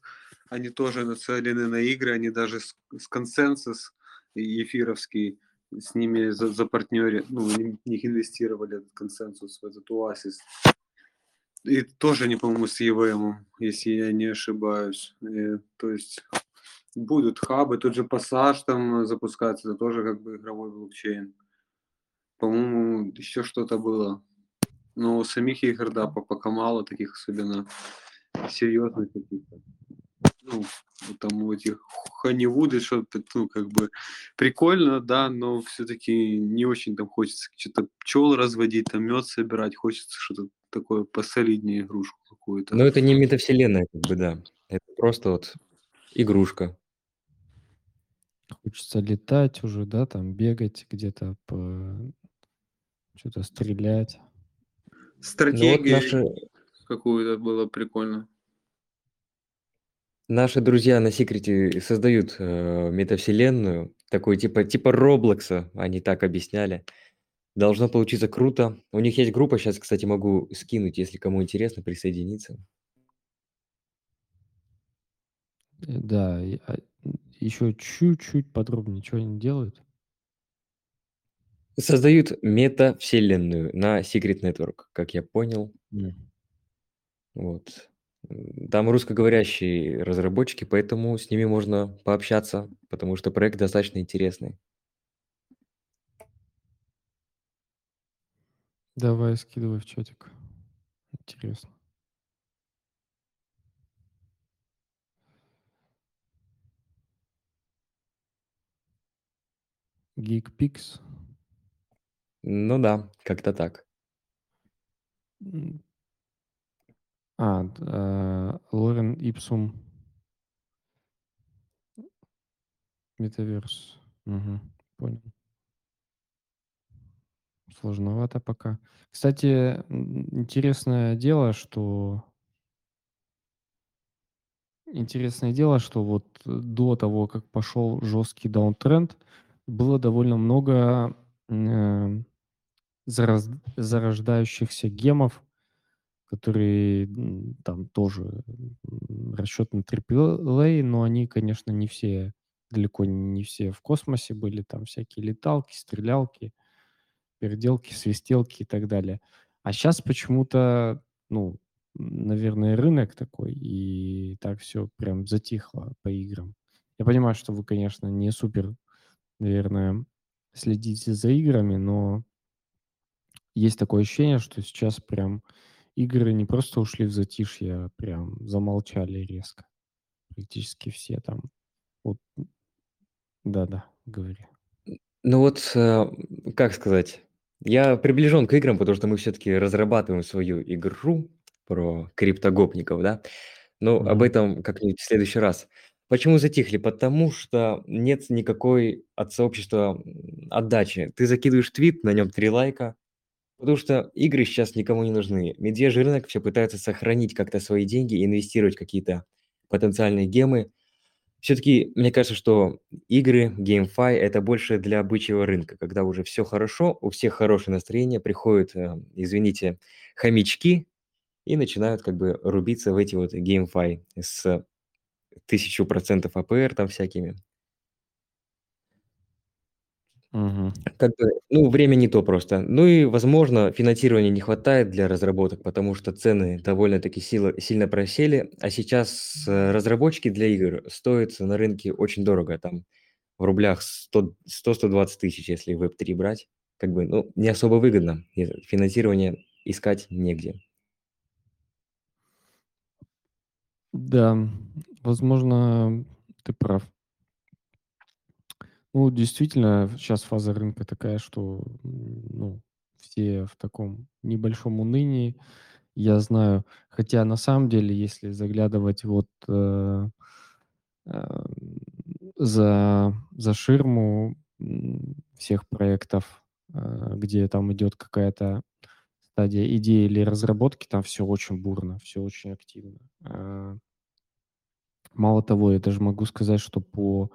Они 0.49 0.71
тоже 0.71 1.05
нацелены 1.05 1.67
на 1.69 1.81
игры, 1.81 2.13
они 2.13 2.31
даже 2.31 2.61
с, 2.61 2.75
с 2.97 3.07
ConsenSys 3.07 3.93
эфировский 4.35 5.39
с 5.71 5.95
ними 5.95 6.31
за, 6.31 6.49
за 6.49 6.67
партнере, 6.67 7.25
ну, 7.29 7.41
в 7.41 7.59
них 7.59 8.05
инвестировали 8.05 8.79
этот 8.79 8.93
ConsenSys 8.93 9.61
в 9.61 9.67
этот 9.67 9.91
Oasys. 9.91 10.39
И 11.65 11.83
тоже 11.83 12.25
они, 12.25 12.37
по-моему, 12.37 12.67
с 12.67 12.81
EVM, 12.81 13.35
если 13.59 13.91
я 13.91 14.13
не 14.13 14.27
ошибаюсь. 14.27 15.17
И, 15.23 15.59
то 15.77 15.91
есть 15.91 16.23
будут 16.95 17.39
хабы, 17.39 17.79
тот 17.79 17.95
же 17.95 18.05
пассаж 18.05 18.63
там 18.63 19.07
запускается, 19.07 19.71
это 19.71 19.79
тоже 19.79 20.03
как 20.03 20.23
бы 20.23 20.37
игровой 20.37 20.71
блокчейн. 20.71 21.35
По-моему, 22.39 23.13
еще 23.17 23.43
что-то 23.43 23.79
было. 23.79 24.23
Но 24.95 25.19
у 25.19 25.25
самих 25.25 25.65
игр, 25.65 25.91
да, 25.91 26.07
по- 26.07 26.21
пока 26.21 26.51
мало 26.51 26.85
таких 26.85 27.15
особенно 27.15 27.67
серьезных 28.49 29.13
каких-то. 29.13 29.61
Ну, 30.47 30.65
там 31.19 31.43
у 31.43 31.53
этих 31.53 31.81
Ханивуды 32.21 32.81
что-то, 32.81 33.23
ну, 33.35 33.49
как 33.49 33.69
бы 33.69 33.91
прикольно, 34.37 35.01
да, 35.01 35.31
но 35.31 35.63
все-таки 35.63 36.39
не 36.39 36.67
очень 36.67 36.97
там 36.97 37.09
хочется 37.09 37.49
что-то 37.57 37.89
пчел 38.01 38.37
разводить, 38.37 38.87
там 38.93 39.05
мед 39.05 39.27
собирать, 39.27 39.75
хочется 39.75 40.17
что-то 40.19 40.49
такое 40.71 41.05
посолиднее 41.05 41.81
игрушку 41.81 42.19
какую-то. 42.29 42.77
Но 42.77 42.85
это 42.85 43.01
не 43.01 43.15
метавселенная, 43.15 43.87
как 43.91 44.03
бы, 44.03 44.17
да. 44.17 44.43
Это 44.69 44.85
просто 44.97 45.31
вот 45.31 45.55
игрушка. 46.13 46.77
Хочется 48.63 49.01
летать 49.01 49.65
уже, 49.65 49.87
да, 49.87 50.07
там 50.07 50.35
бегать 50.35 50.87
где-то 50.91 51.37
по... 51.47 52.13
Что-то 53.17 53.43
стрелять. 53.45 54.19
Ну 54.91 54.99
вот 54.99 55.25
Стратегия 55.25 55.95
наши, 55.95 56.25
какую-то 56.87 57.39
было 57.39 57.67
прикольно. 57.67 58.29
Наши 60.29 60.61
друзья 60.61 61.01
на 61.01 61.11
секрете 61.11 61.81
создают 61.81 62.37
э, 62.39 62.91
метавселенную, 62.93 63.95
такой 64.11 64.37
типа, 64.37 64.65
типа 64.65 64.93
Роблокса, 64.93 65.71
они 65.75 66.01
так 66.01 66.23
объясняли. 66.23 66.85
Должно 67.57 67.89
получиться 67.89 68.29
круто. 68.29 68.79
У 68.93 69.01
них 69.01 69.19
есть 69.19 69.33
группа, 69.33 69.59
сейчас, 69.59 69.79
кстати, 69.79 70.07
могу 70.07 70.49
скинуть, 70.55 70.99
если 70.99 71.19
кому 71.19 71.43
интересно, 71.43 71.83
присоединиться. 71.83 72.59
Э, 75.83 75.87
Да, 75.87 76.43
и, 76.43 76.59
а, 76.67 76.77
еще 77.41 77.75
чуть-чуть 77.75 78.53
подробнее, 78.53 79.03
что 79.03 79.17
они 79.19 79.39
делают. 79.39 79.83
Создают 81.79 82.33
метавселенную 82.43 83.71
на 83.77 84.01
Secret 84.01 84.41
Network, 84.43 84.87
как 84.93 85.15
я 85.15 85.23
понял. 85.23 85.73
М. 85.93 86.31
Вот. 87.35 87.89
Там 88.71 88.91
русскоговорящие 88.91 90.03
разработчики, 90.03 90.65
поэтому 90.65 91.19
с 91.19 91.31
ними 91.31 91.45
можно 91.45 91.89
пообщаться, 92.05 92.69
потому 92.89 93.17
что 93.17 93.31
проект 93.31 93.59
достаточно 93.59 93.99
интересный. 93.99 94.57
Давай, 98.97 99.37
скидывай 99.37 99.81
в 99.81 99.85
чатик. 99.85 100.31
Интересно. 101.13 101.71
GeekPix. 110.17 111.01
Ну 112.43 112.79
да, 112.79 113.11
как-то 113.25 113.53
так. 113.53 113.85
А, 117.37 117.67
а, 117.81 118.61
Лорен 118.73 119.15
Ипсум. 119.15 119.75
Метаверс. 123.19 123.99
Мгм, 124.25 124.61
понял. 124.97 125.23
Сложновато 127.81 128.41
пока. 128.41 128.79
Кстати, 129.11 129.83
интересное 129.89 131.17
дело, 131.17 131.53
что 131.53 132.25
интересное 134.87 135.53
дело, 135.53 135.79
что 135.79 136.03
вот 136.05 136.41
э, 136.45 136.51
до 136.51 136.97
того, 136.97 137.27
как 137.27 137.45
пошел 137.51 138.01
жесткий 138.03 138.49
даунтренд, 138.49 139.17
было 139.67 139.99
довольно 139.99 140.37
много 140.37 141.17
зараз- 143.07 143.51
зарождающихся 143.77 144.89
гемов, 144.89 145.43
которые 146.35 147.09
там 147.65 147.89
тоже 147.89 148.43
расчет 149.33 149.73
на 149.73 149.81
AAA, 149.81 150.83
но 150.83 151.03
они, 151.03 151.27
конечно, 151.27 151.71
не 151.71 151.87
все, 151.87 152.33
далеко 152.71 153.05
не 153.05 153.45
все 153.45 153.71
в 153.71 153.81
космосе 153.81 154.35
были, 154.35 154.63
там 154.63 154.85
всякие 154.85 155.27
леталки, 155.27 155.77
стрелялки, 155.77 156.53
переделки, 157.39 157.93
свистелки 157.93 158.63
и 158.63 158.65
так 158.65 158.89
далее. 158.89 159.21
А 159.63 159.73
сейчас 159.73 160.01
почему-то, 160.01 161.03
ну, 161.31 161.59
наверное, 161.95 162.77
рынок 162.77 163.15
такой, 163.15 163.53
и 163.53 164.37
так 164.41 164.61
все 164.61 164.89
прям 164.97 165.27
затихло 165.27 165.95
по 166.03 166.09
играм. 166.09 166.55
Я 166.99 167.05
понимаю, 167.05 167.35
что 167.35 167.53
вы, 167.53 167.65
конечно, 167.65 168.07
не 168.07 168.31
супер, 168.31 168.75
наверное, 169.39 170.05
следите 170.53 171.15
за 171.15 171.31
играми, 171.31 171.77
но 171.77 172.25
есть 173.55 173.79
такое 173.79 174.03
ощущение, 174.03 174.39
что 174.39 174.63
сейчас 174.63 175.01
прям 175.01 175.43
игры 175.97 176.33
не 176.33 176.45
просто 176.47 176.81
ушли 176.81 177.07
в 177.07 177.13
затишье, 177.13 177.75
а 177.87 177.91
прям 177.97 178.37
замолчали 178.47 179.21
резко. 179.21 179.67
Практически 180.35 180.91
все 180.91 181.21
там. 181.21 181.43
Вот, 182.05 182.19
да-да, 183.45 183.91
говори. 184.07 184.47
Ну 185.23 185.41
вот, 185.41 185.73
э, 185.75 186.07
как 186.57 186.75
сказать, 186.75 187.23
я 187.65 187.97
приближен 187.97 188.47
к 188.47 188.53
играм, 188.55 188.77
потому 188.79 188.97
что 188.97 189.07
мы 189.07 189.17
все-таки 189.17 189.55
разрабатываем 189.57 190.23
свою 190.23 190.63
игру 190.63 191.31
про 191.67 192.11
криптогопников, 192.15 193.03
да. 193.03 193.23
Ну, 193.81 193.99
об 194.07 194.19
Мгм. 194.19 194.23
этом 194.23 194.63
как-нибудь 194.63 195.01
в 195.01 195.05
следующий 195.07 195.39
раз. 195.41 195.69
Почему 196.09 196.39
затихли? 196.39 196.79
Потому 196.79 197.31
что 197.33 197.85
нет 197.87 198.31
никакой 198.31 199.05
от 199.17 199.33
сообщества 199.33 200.03
отдачи. 200.51 201.13
Ты 201.17 201.27
закидываешь 201.27 201.71
твит, 201.71 202.05
на 202.05 202.13
нем 202.13 202.31
3 202.31 202.51
лайка, 202.51 202.97
потому 203.59 203.77
что 203.77 204.11
игры 204.15 204.45
сейчас 204.45 204.75
никому 204.77 205.05
не 205.05 205.11
нужны. 205.11 205.55
Медвежий 205.59 206.03
рынок 206.05 206.29
все 206.29 206.41
пытаются 206.41 206.79
сохранить 206.79 207.35
как-то 207.35 207.61
свои 207.61 207.85
деньги, 207.85 208.25
инвестировать 208.25 208.77
в 208.77 208.79
какие-то 208.79 209.25
потенциальные 209.69 210.27
гемы. 210.27 210.71
Все-таки 211.41 211.93
мне 211.95 212.11
кажется, 212.13 212.35
что 212.35 212.81
игры, 213.09 213.55
GameFi– 213.59 214.15
это 214.15 214.41
больше 214.41 214.79
для 214.79 215.03
бычьего 215.03 215.47
рынка, 215.47 215.77
когда 215.77 216.05
уже 216.05 216.25
все 216.25 216.45
хорошо, 216.45 216.99
у 217.03 217.11
всех 217.11 217.35
хорошее 217.35 217.75
настроение, 217.75 218.21
приходят, 218.21 218.75
э, 218.77 218.97
извините, 219.15 219.79
хомячки 220.17 220.87
и 221.47 221.57
начинают 221.57 222.03
как 222.03 222.17
бы 222.17 222.41
рубиться 222.43 222.93
в 222.93 222.97
эти 222.99 223.17
вот 223.17 223.35
GameFi 223.35 224.03
с 224.21 224.65
тысячу 225.47 225.87
процентов 225.87 226.37
АПР 226.37 226.75
там 226.77 226.89
всякими. 226.89 227.37
Мгм. 230.35 230.73
Как 230.99 231.13
бы, 231.17 231.29
ну, 231.49 231.71
время 231.71 231.95
не 231.95 232.09
то 232.09 232.21
просто. 232.25 232.61
Ну 232.61 232.87
и, 232.87 233.05
возможно, 233.05 233.71
финансирования 233.71 234.31
не 234.31 234.41
хватает 234.41 234.91
для 234.91 235.07
разработок, 235.07 235.63
потому 235.63 235.95
что 235.95 236.11
цены 236.11 236.59
довольно-таки 236.61 237.21
сила- 237.21 237.55
сильно 237.61 237.87
просели, 237.87 238.51
а 238.61 238.69
сейчас 238.71 239.45
э, 239.47 239.71
разработчики 239.71 240.31
для 240.31 240.49
игр 240.49 240.83
стоят 240.91 241.39
на 241.39 241.57
рынке 241.57 241.93
очень 241.93 242.25
дорого, 242.25 242.59
там 242.59 242.85
в 243.39 243.45
рублях 243.45 243.83
100 243.83 244.35
100-120 244.47 245.21
тысяч, 245.21 245.49
если 245.51 245.77
Web3 245.77 246.15
брать. 246.15 246.49
Как 246.79 246.93
бы, 246.93 247.07
ну, 247.07 247.31
не 247.37 247.49
особо 247.49 247.77
выгодно. 247.77 248.25
и 248.35 248.47
Финансирование 248.67 249.37
искать 249.67 250.07
негде. 250.11 250.55
Да, 253.93 254.37
возможно, 255.03 256.05
ты 256.45 256.53
прав. 256.53 256.83
Ну, 258.95 259.11
действительно, 259.11 259.91
сейчас 259.99 260.23
фаза 260.23 260.55
рынка 260.55 260.85
такая, 260.85 261.19
что, 261.19 261.65
ну, 261.83 262.61
все 262.97 263.45
в 263.47 263.57
таком 263.57 264.07
небольшом 264.23 264.79
унынии. 264.81 265.37
Я 265.97 266.21
знаю, 266.21 266.65
хотя 266.91 267.25
на 267.25 267.37
самом 267.37 267.69
деле, 267.69 267.97
если 267.97 268.31
заглядывать 268.31 269.05
вот 269.05 269.29
э, 269.49 270.09
э, 271.07 271.45
за, 272.37 273.15
за 273.37 273.55
ширму 273.55 274.37
всех 275.39 275.69
проектов, 275.69 276.43
э, 276.73 277.13
где 277.17 277.49
там 277.49 277.73
идет 277.73 277.97
какая-то 277.97 278.63
стадия 279.33 279.67
идеи 279.77 280.07
или 280.07 280.21
разработки, 280.21 280.87
там 280.89 281.03
все 281.03 281.25
очень 281.25 281.61
бурно, 281.63 281.99
все 282.01 282.23
очень 282.23 282.53
активно. 282.53 282.99
А, 283.25 283.77
мало 285.15 285.43
того, 285.43 285.73
я 285.73 285.79
даже 285.79 286.01
могу 286.01 286.25
сказать, 286.25 286.61
что 286.61 286.81
по 286.81 287.31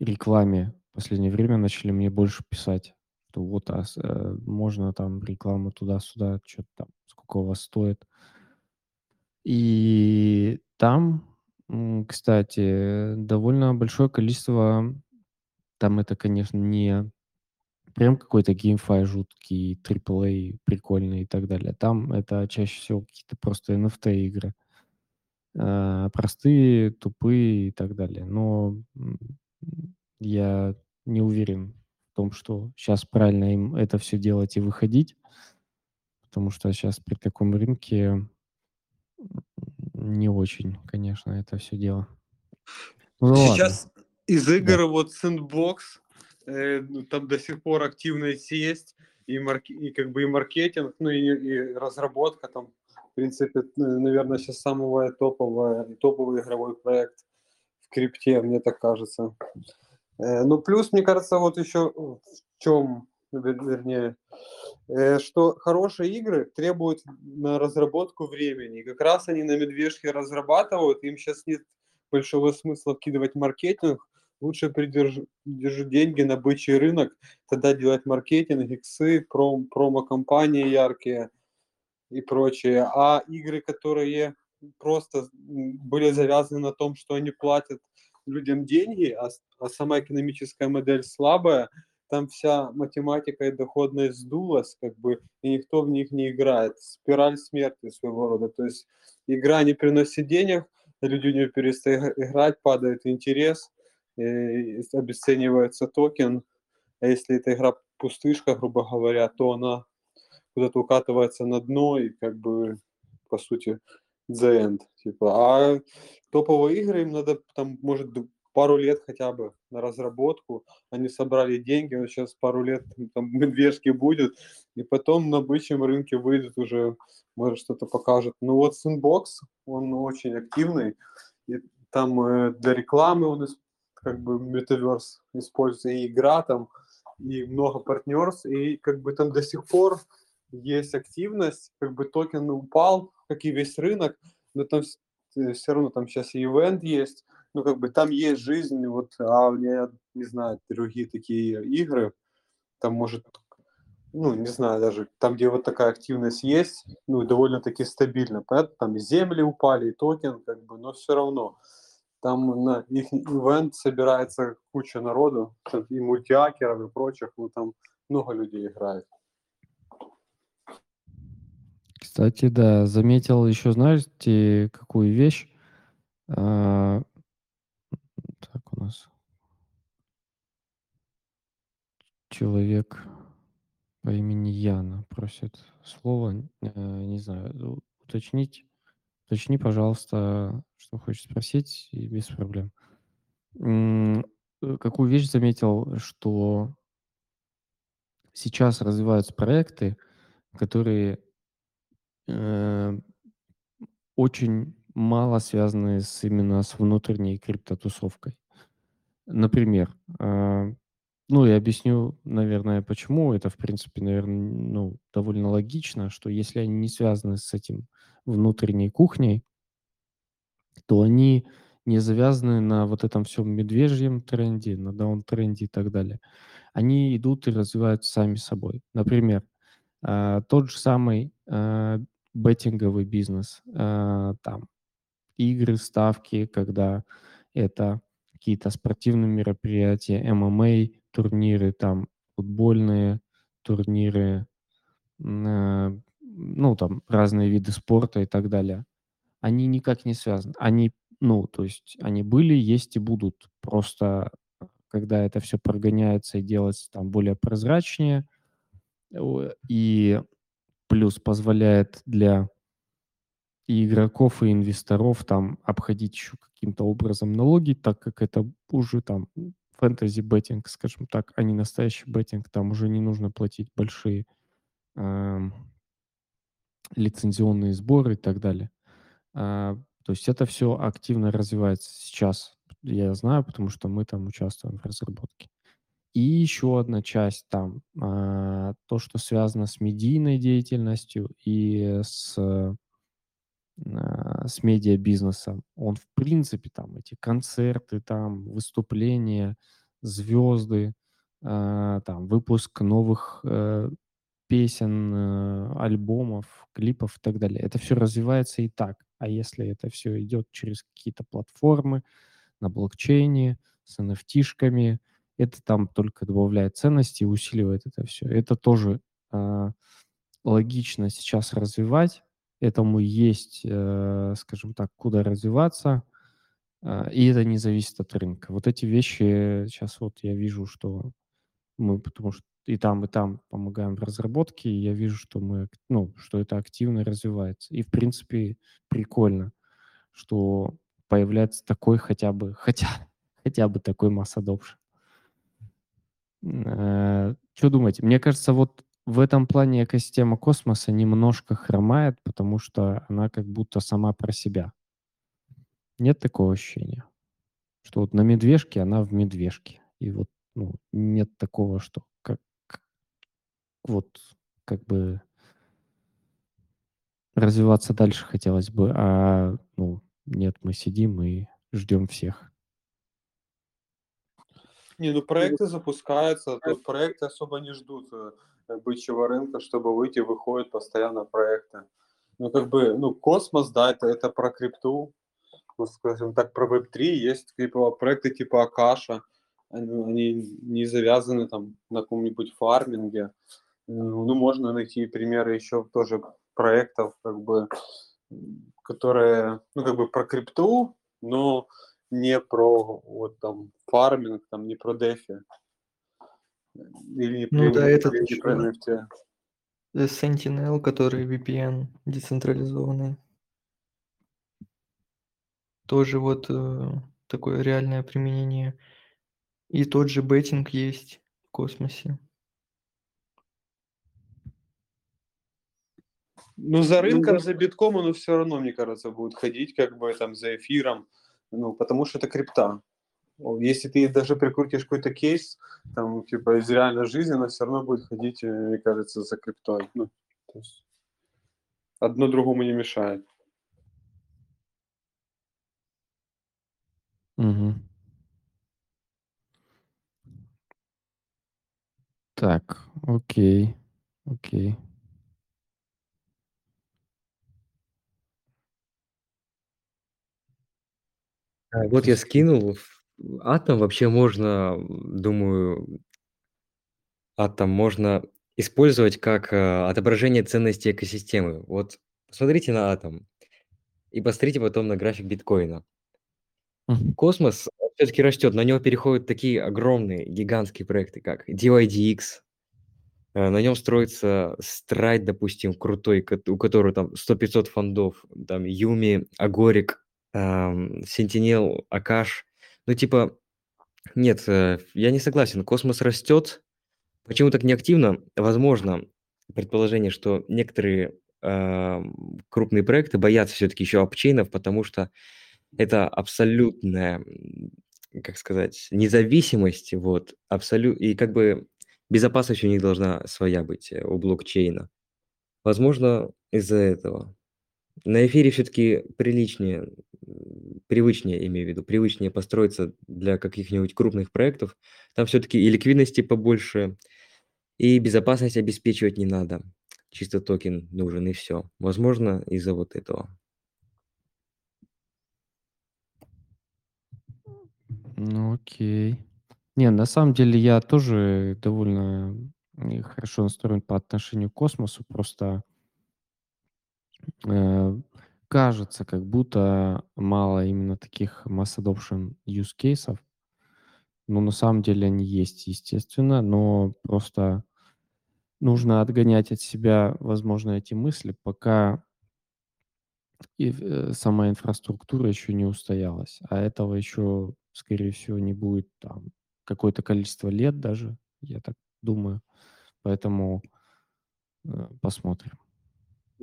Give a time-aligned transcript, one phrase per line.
[0.00, 2.94] рекламе последнее время начали мне больше писать,
[3.30, 8.04] что вот а, э, можно там рекламу туда-сюда, что-то там, сколько у вас стоит.
[9.44, 11.24] И там,
[12.08, 14.94] кстати, довольно большое количество,
[15.78, 17.10] там это, конечно, не
[17.94, 21.74] прям какой-то геймфай жуткий, AAA прикольный и так далее.
[21.74, 24.54] Там это чаще всего какие-то просто NFT игры.
[25.58, 28.24] А, простые, тупые и так далее.
[28.24, 28.76] Но
[30.24, 31.74] я не уверен
[32.12, 35.16] в том, что сейчас правильно им это все делать и выходить,
[36.24, 38.28] потому что сейчас при таком рынке
[39.94, 42.08] не очень, конечно, это все дело.
[43.20, 44.04] Ну, сейчас ладно.
[44.26, 44.86] из игр да.
[44.86, 45.76] вот Sandbox,
[46.46, 48.96] э, ну, там до сих пор активность есть,
[49.26, 49.70] и, марк...
[49.70, 52.72] и как бы и маркетинг, ну и, и разработка там,
[53.12, 57.24] в принципе, наверное, сейчас самый топовый, топовый игровой проект
[57.80, 59.34] в крипте, мне так кажется.
[60.18, 62.20] Э, ну, плюс, мне кажется, вот еще в
[62.58, 64.16] чем, вернее,
[64.88, 68.82] э, что хорошие игры требуют на разработку времени.
[68.82, 71.62] Как раз они на медвежке разрабатывают, им сейчас нет
[72.10, 74.06] большого смысла вкидывать маркетинг,
[74.40, 77.16] лучше придержи держи деньги на бычий рынок,
[77.48, 81.30] тогда делать маркетинг, иксы, пром, промо-компании яркие
[82.10, 82.82] и прочее.
[82.94, 84.34] А игры, которые
[84.78, 87.80] просто были завязаны на том, что они платят
[88.26, 91.68] людям деньги, а, а сама экономическая модель слабая,
[92.08, 96.78] там вся математика и доходность сдулась, как бы, и никто в них не играет.
[96.78, 98.48] Спираль смерти своего рода.
[98.48, 98.86] То есть
[99.26, 100.66] игра не приносит денег,
[101.00, 103.70] люди не перестают играть, падает интерес,
[104.16, 106.42] обесценивается токен.
[107.00, 109.84] А если эта игра пустышка, грубо говоря, то она
[110.54, 112.76] куда-то укатывается на дно и как бы,
[113.30, 113.78] по сути,
[114.32, 114.80] the end.
[115.02, 115.32] Типа.
[115.34, 115.80] А
[116.30, 118.10] топовые игры им надо там, может,
[118.52, 120.64] пару лет хотя бы на разработку.
[120.90, 124.34] Они собрали деньги, но сейчас пару лет там медвежки будет,
[124.74, 126.96] и потом на бычьем рынке выйдет уже,
[127.36, 128.34] может, что-то покажет.
[128.40, 129.24] Ну вот Sandbox,
[129.66, 130.96] он очень активный,
[131.48, 131.60] и
[131.90, 133.46] там э, для рекламы он
[133.94, 136.68] как бы метаверс используется, и игра там,
[137.18, 140.00] и много партнерств, и как бы там до сих пор
[140.52, 144.18] есть активность, как бы токен упал, как и весь рынок,
[144.54, 147.24] но там все равно там сейчас и event есть,
[147.54, 152.12] ну как бы там есть жизнь, вот, а я не знаю, другие такие игры,
[152.78, 153.26] там может,
[154.12, 158.96] ну не знаю даже, там где вот такая активность есть, ну довольно-таки стабильно, понятно, там
[158.96, 161.58] и земли упали, и токен, как бы, но все равно,
[162.20, 165.56] там на их event собирается куча народу,
[165.88, 167.72] и мультиакеров, и прочих, ну там
[168.08, 169.06] много людей играет.
[172.02, 175.46] Кстати, да, заметил еще, знаете, какую вещь?
[176.28, 177.00] А,
[178.40, 179.08] так, у нас
[182.28, 183.06] человек
[184.02, 186.42] по имени Яна просит слово.
[186.62, 188.66] Э, не знаю, уточнить.
[189.26, 192.72] Уточни, пожалуйста, что хочешь спросить, и без проблем.
[193.60, 194.22] Э,
[194.80, 196.74] Какую вещь заметил, что
[198.32, 199.96] сейчас развиваются проекты,
[200.56, 201.20] которые
[202.32, 202.98] э,
[204.16, 208.36] очень мало связаны с именно с внутренней криптотусовкой.
[209.26, 210.72] Например, а,
[211.28, 213.32] ну, я объясню, наверное, почему.
[213.32, 217.86] Это, в принципе, наверное, ну, довольно логично, что если они не связаны с этим
[218.26, 219.44] внутренней кухней,
[220.86, 221.46] то они
[221.84, 226.20] не завязаны на вот этом всем медвежьем тренде, на даун-тренде и так далее.
[226.74, 228.82] Они идут и развиваются сами собой.
[228.94, 229.42] Например,
[230.02, 232.00] а, тот же самый а,
[232.34, 234.68] беттинговый бизнес, а, там
[235.38, 237.04] игры, ставки, когда
[237.54, 238.00] это
[238.32, 243.20] какие-то спортивные мероприятия, ММА, турниры, там футбольные
[243.62, 244.46] турниры,
[245.18, 248.84] ну, там разные виды спорта и так далее.
[249.40, 250.54] Они никак не связаны.
[250.58, 253.48] Они, ну, то есть они были, есть и будут.
[253.60, 254.30] Просто
[254.88, 258.26] когда это все прогоняется и делается там более прозрачнее,
[259.68, 260.20] и
[260.92, 262.50] плюс позволяет для
[263.66, 269.26] и игроков, и инвесторов там обходить еще каким-то образом налоги, так как это уже там
[269.78, 274.26] фэнтези беттинг, скажем так, а не настоящий беттинг, там уже не нужно платить большие
[274.96, 275.40] э,
[276.94, 278.70] лицензионные сборы и так далее.
[279.32, 282.58] А, то есть это все активно развивается сейчас.
[282.82, 285.48] Я знаю, потому что мы там участвуем в разработке.
[286.14, 292.36] И еще одна часть там, а, то, что связано с медийной деятельностью и с
[293.84, 295.62] а, с медиабизнесом.
[295.76, 299.56] Он, в принципе, там эти концерты, там выступления,
[300.02, 300.94] звезды,
[301.42, 303.90] а, там выпуск новых э,
[304.48, 307.60] песен, э, альбомов, клипов и так далее.
[307.60, 309.04] Это все развивается и так.
[309.18, 312.02] А если это все идет через какие-то платформы
[312.60, 314.98] на блокчейне, с NFT-шками,
[315.38, 318.26] это там только добавляет ценности и усиливает это все.
[318.26, 319.00] Это тоже
[319.32, 319.70] э,
[320.44, 322.22] логично сейчас развивать,
[322.62, 326.04] Этому есть, э, скажем так, куда развиваться,
[326.80, 328.52] а, и это не зависит от рынка.
[328.52, 331.10] Вот эти вещи сейчас вот я вижу, что
[331.76, 335.70] мы, потому что и там, и там помогаем в разработке, и я вижу, что мы,
[335.88, 337.74] ну, что это активно развивается.
[337.74, 338.56] И, в принципе,
[338.86, 339.50] прикольно,
[340.12, 340.76] что
[341.08, 343.10] появляется такой хотя бы, хотя,
[343.42, 344.76] хотя бы такой масс adoption.
[346.44, 348.04] Э, что думаете?
[348.04, 353.80] Мне кажется, вот в этом плане экосистема космоса немножко хромает, потому что она как будто
[353.80, 354.72] сама про себя.
[355.98, 357.04] Нет такого ощущения?
[357.82, 359.80] Что вот на медвежке она в медвежке.
[359.98, 362.40] И вот ну, нет такого, что как
[363.84, 364.20] вот
[364.64, 365.20] как бы
[367.34, 372.51] развиваться дальше хотелось бы, а ну нет, мы сидим и ждем всех.
[375.02, 380.70] Не, ну проекты запускаются, тут проекты особо не ждут э, бычьего рынка, чтобы выйти, выходят
[380.70, 381.82] постоянно проекты.
[382.38, 385.12] Ну, как бы, ну, космос, да, это, это про крипту,
[385.76, 389.22] ну, скажем так, про Web3, есть типа, проекты типа Акаша,
[389.70, 393.30] они, они не завязаны там на каком-нибудь фарминге.
[393.88, 396.22] Ну, ну, можно найти примеры еще тоже
[396.54, 397.66] проектов, как бы,
[398.84, 401.66] которые, ну, как бы про крипту, но
[402.12, 405.42] не про вот там фарминг, там не про дефи.
[406.74, 409.06] Или ну да, этот или про NFT.
[409.94, 413.16] Sentinel, который VPN децентрализованный.
[415.86, 416.90] Тоже вот э,
[417.26, 418.78] такое реальное применение.
[419.68, 422.18] И тот же беттинг есть в космосе.
[426.56, 430.34] Ну, за рынком, за битком оно все равно, мне кажется, будет ходить, как бы там
[430.34, 431.08] за эфиром,
[431.50, 432.80] ну, потому что это крипта.
[433.60, 435.58] Если ты даже прикрутишь какой-то кейс,
[435.94, 439.88] там, типа, из реальной жизни, она все равно будет ходить, э, мне кажется, за криптой.
[439.94, 440.08] Ну,
[440.52, 440.84] то есть
[442.00, 443.24] одно другому не мешает.
[447.36, 447.74] Угу.
[452.34, 453.76] Так, окей,
[454.24, 454.76] окей.
[461.70, 462.76] А, вот я скинул.
[463.40, 466.00] Атом вообще можно, думаю,
[467.36, 468.22] атом можно
[468.56, 471.62] использовать как э, отображение ценности экосистемы.
[471.66, 471.98] Вот
[472.28, 473.26] посмотрите на атом
[474.10, 475.84] и посмотрите потом на график биткоина.
[477.16, 482.20] Космос все-таки растет, на него переходят такие огромные, гигантские проекты, как DYDX.
[483.34, 490.04] Э, на нем строится Stride, допустим, крутой, у которого там 100-500 фондов, там Umee, Agoric,
[490.34, 492.46] Сентинел, Акаш.
[492.86, 493.38] Ну, типа,
[494.14, 495.64] нет, э, я не согласен.
[495.64, 496.62] Космос растет.
[497.24, 498.18] Почему так неактивно?
[498.36, 499.04] Возможно,
[499.54, 505.10] предположение, что некоторые ам, крупные проекты боятся все-таки еще апчейнов, потому что
[505.76, 507.24] это абсолютная,
[508.22, 511.66] как сказать, независимость, вот, абсолют, и как бы
[512.10, 514.90] безопасность у них должна своя быть э, у блокчейна.
[515.64, 517.36] Возможно, из-за этого.
[518.04, 519.88] На эфире все-таки приличнее,
[520.86, 524.76] привычнее, имею в виду, привычнее построиться для каких-нибудь крупных проектов.
[525.14, 526.96] Там все-таки и ликвидности побольше,
[527.78, 529.62] и безопасность обеспечивать не надо.
[530.10, 531.70] Чисто токен нужен, и все.
[531.78, 533.30] Возможно, из-за вот этого.
[538.16, 539.16] Ну, окей.
[539.74, 542.36] Не, на самом деле я тоже довольно
[543.04, 545.02] хорошо настроен по отношению к космосу.
[545.08, 545.62] Просто
[547.46, 548.00] э,
[548.48, 553.18] кажется, как будто мало именно таких mass adoption use cases.
[554.28, 557.64] Ну, на самом деле они есть, естественно, но просто
[558.60, 562.04] нужно отгонять от себя, возможно, эти мысли, пока
[563.58, 566.40] и, э, сама инфраструктура еще не устоялась.
[566.48, 569.32] А этого еще, скорее всего, не будет там
[569.64, 572.40] какое-то количество лет даже, я так думаю.
[573.02, 573.62] Поэтому
[574.64, 575.52] э, посмотрим.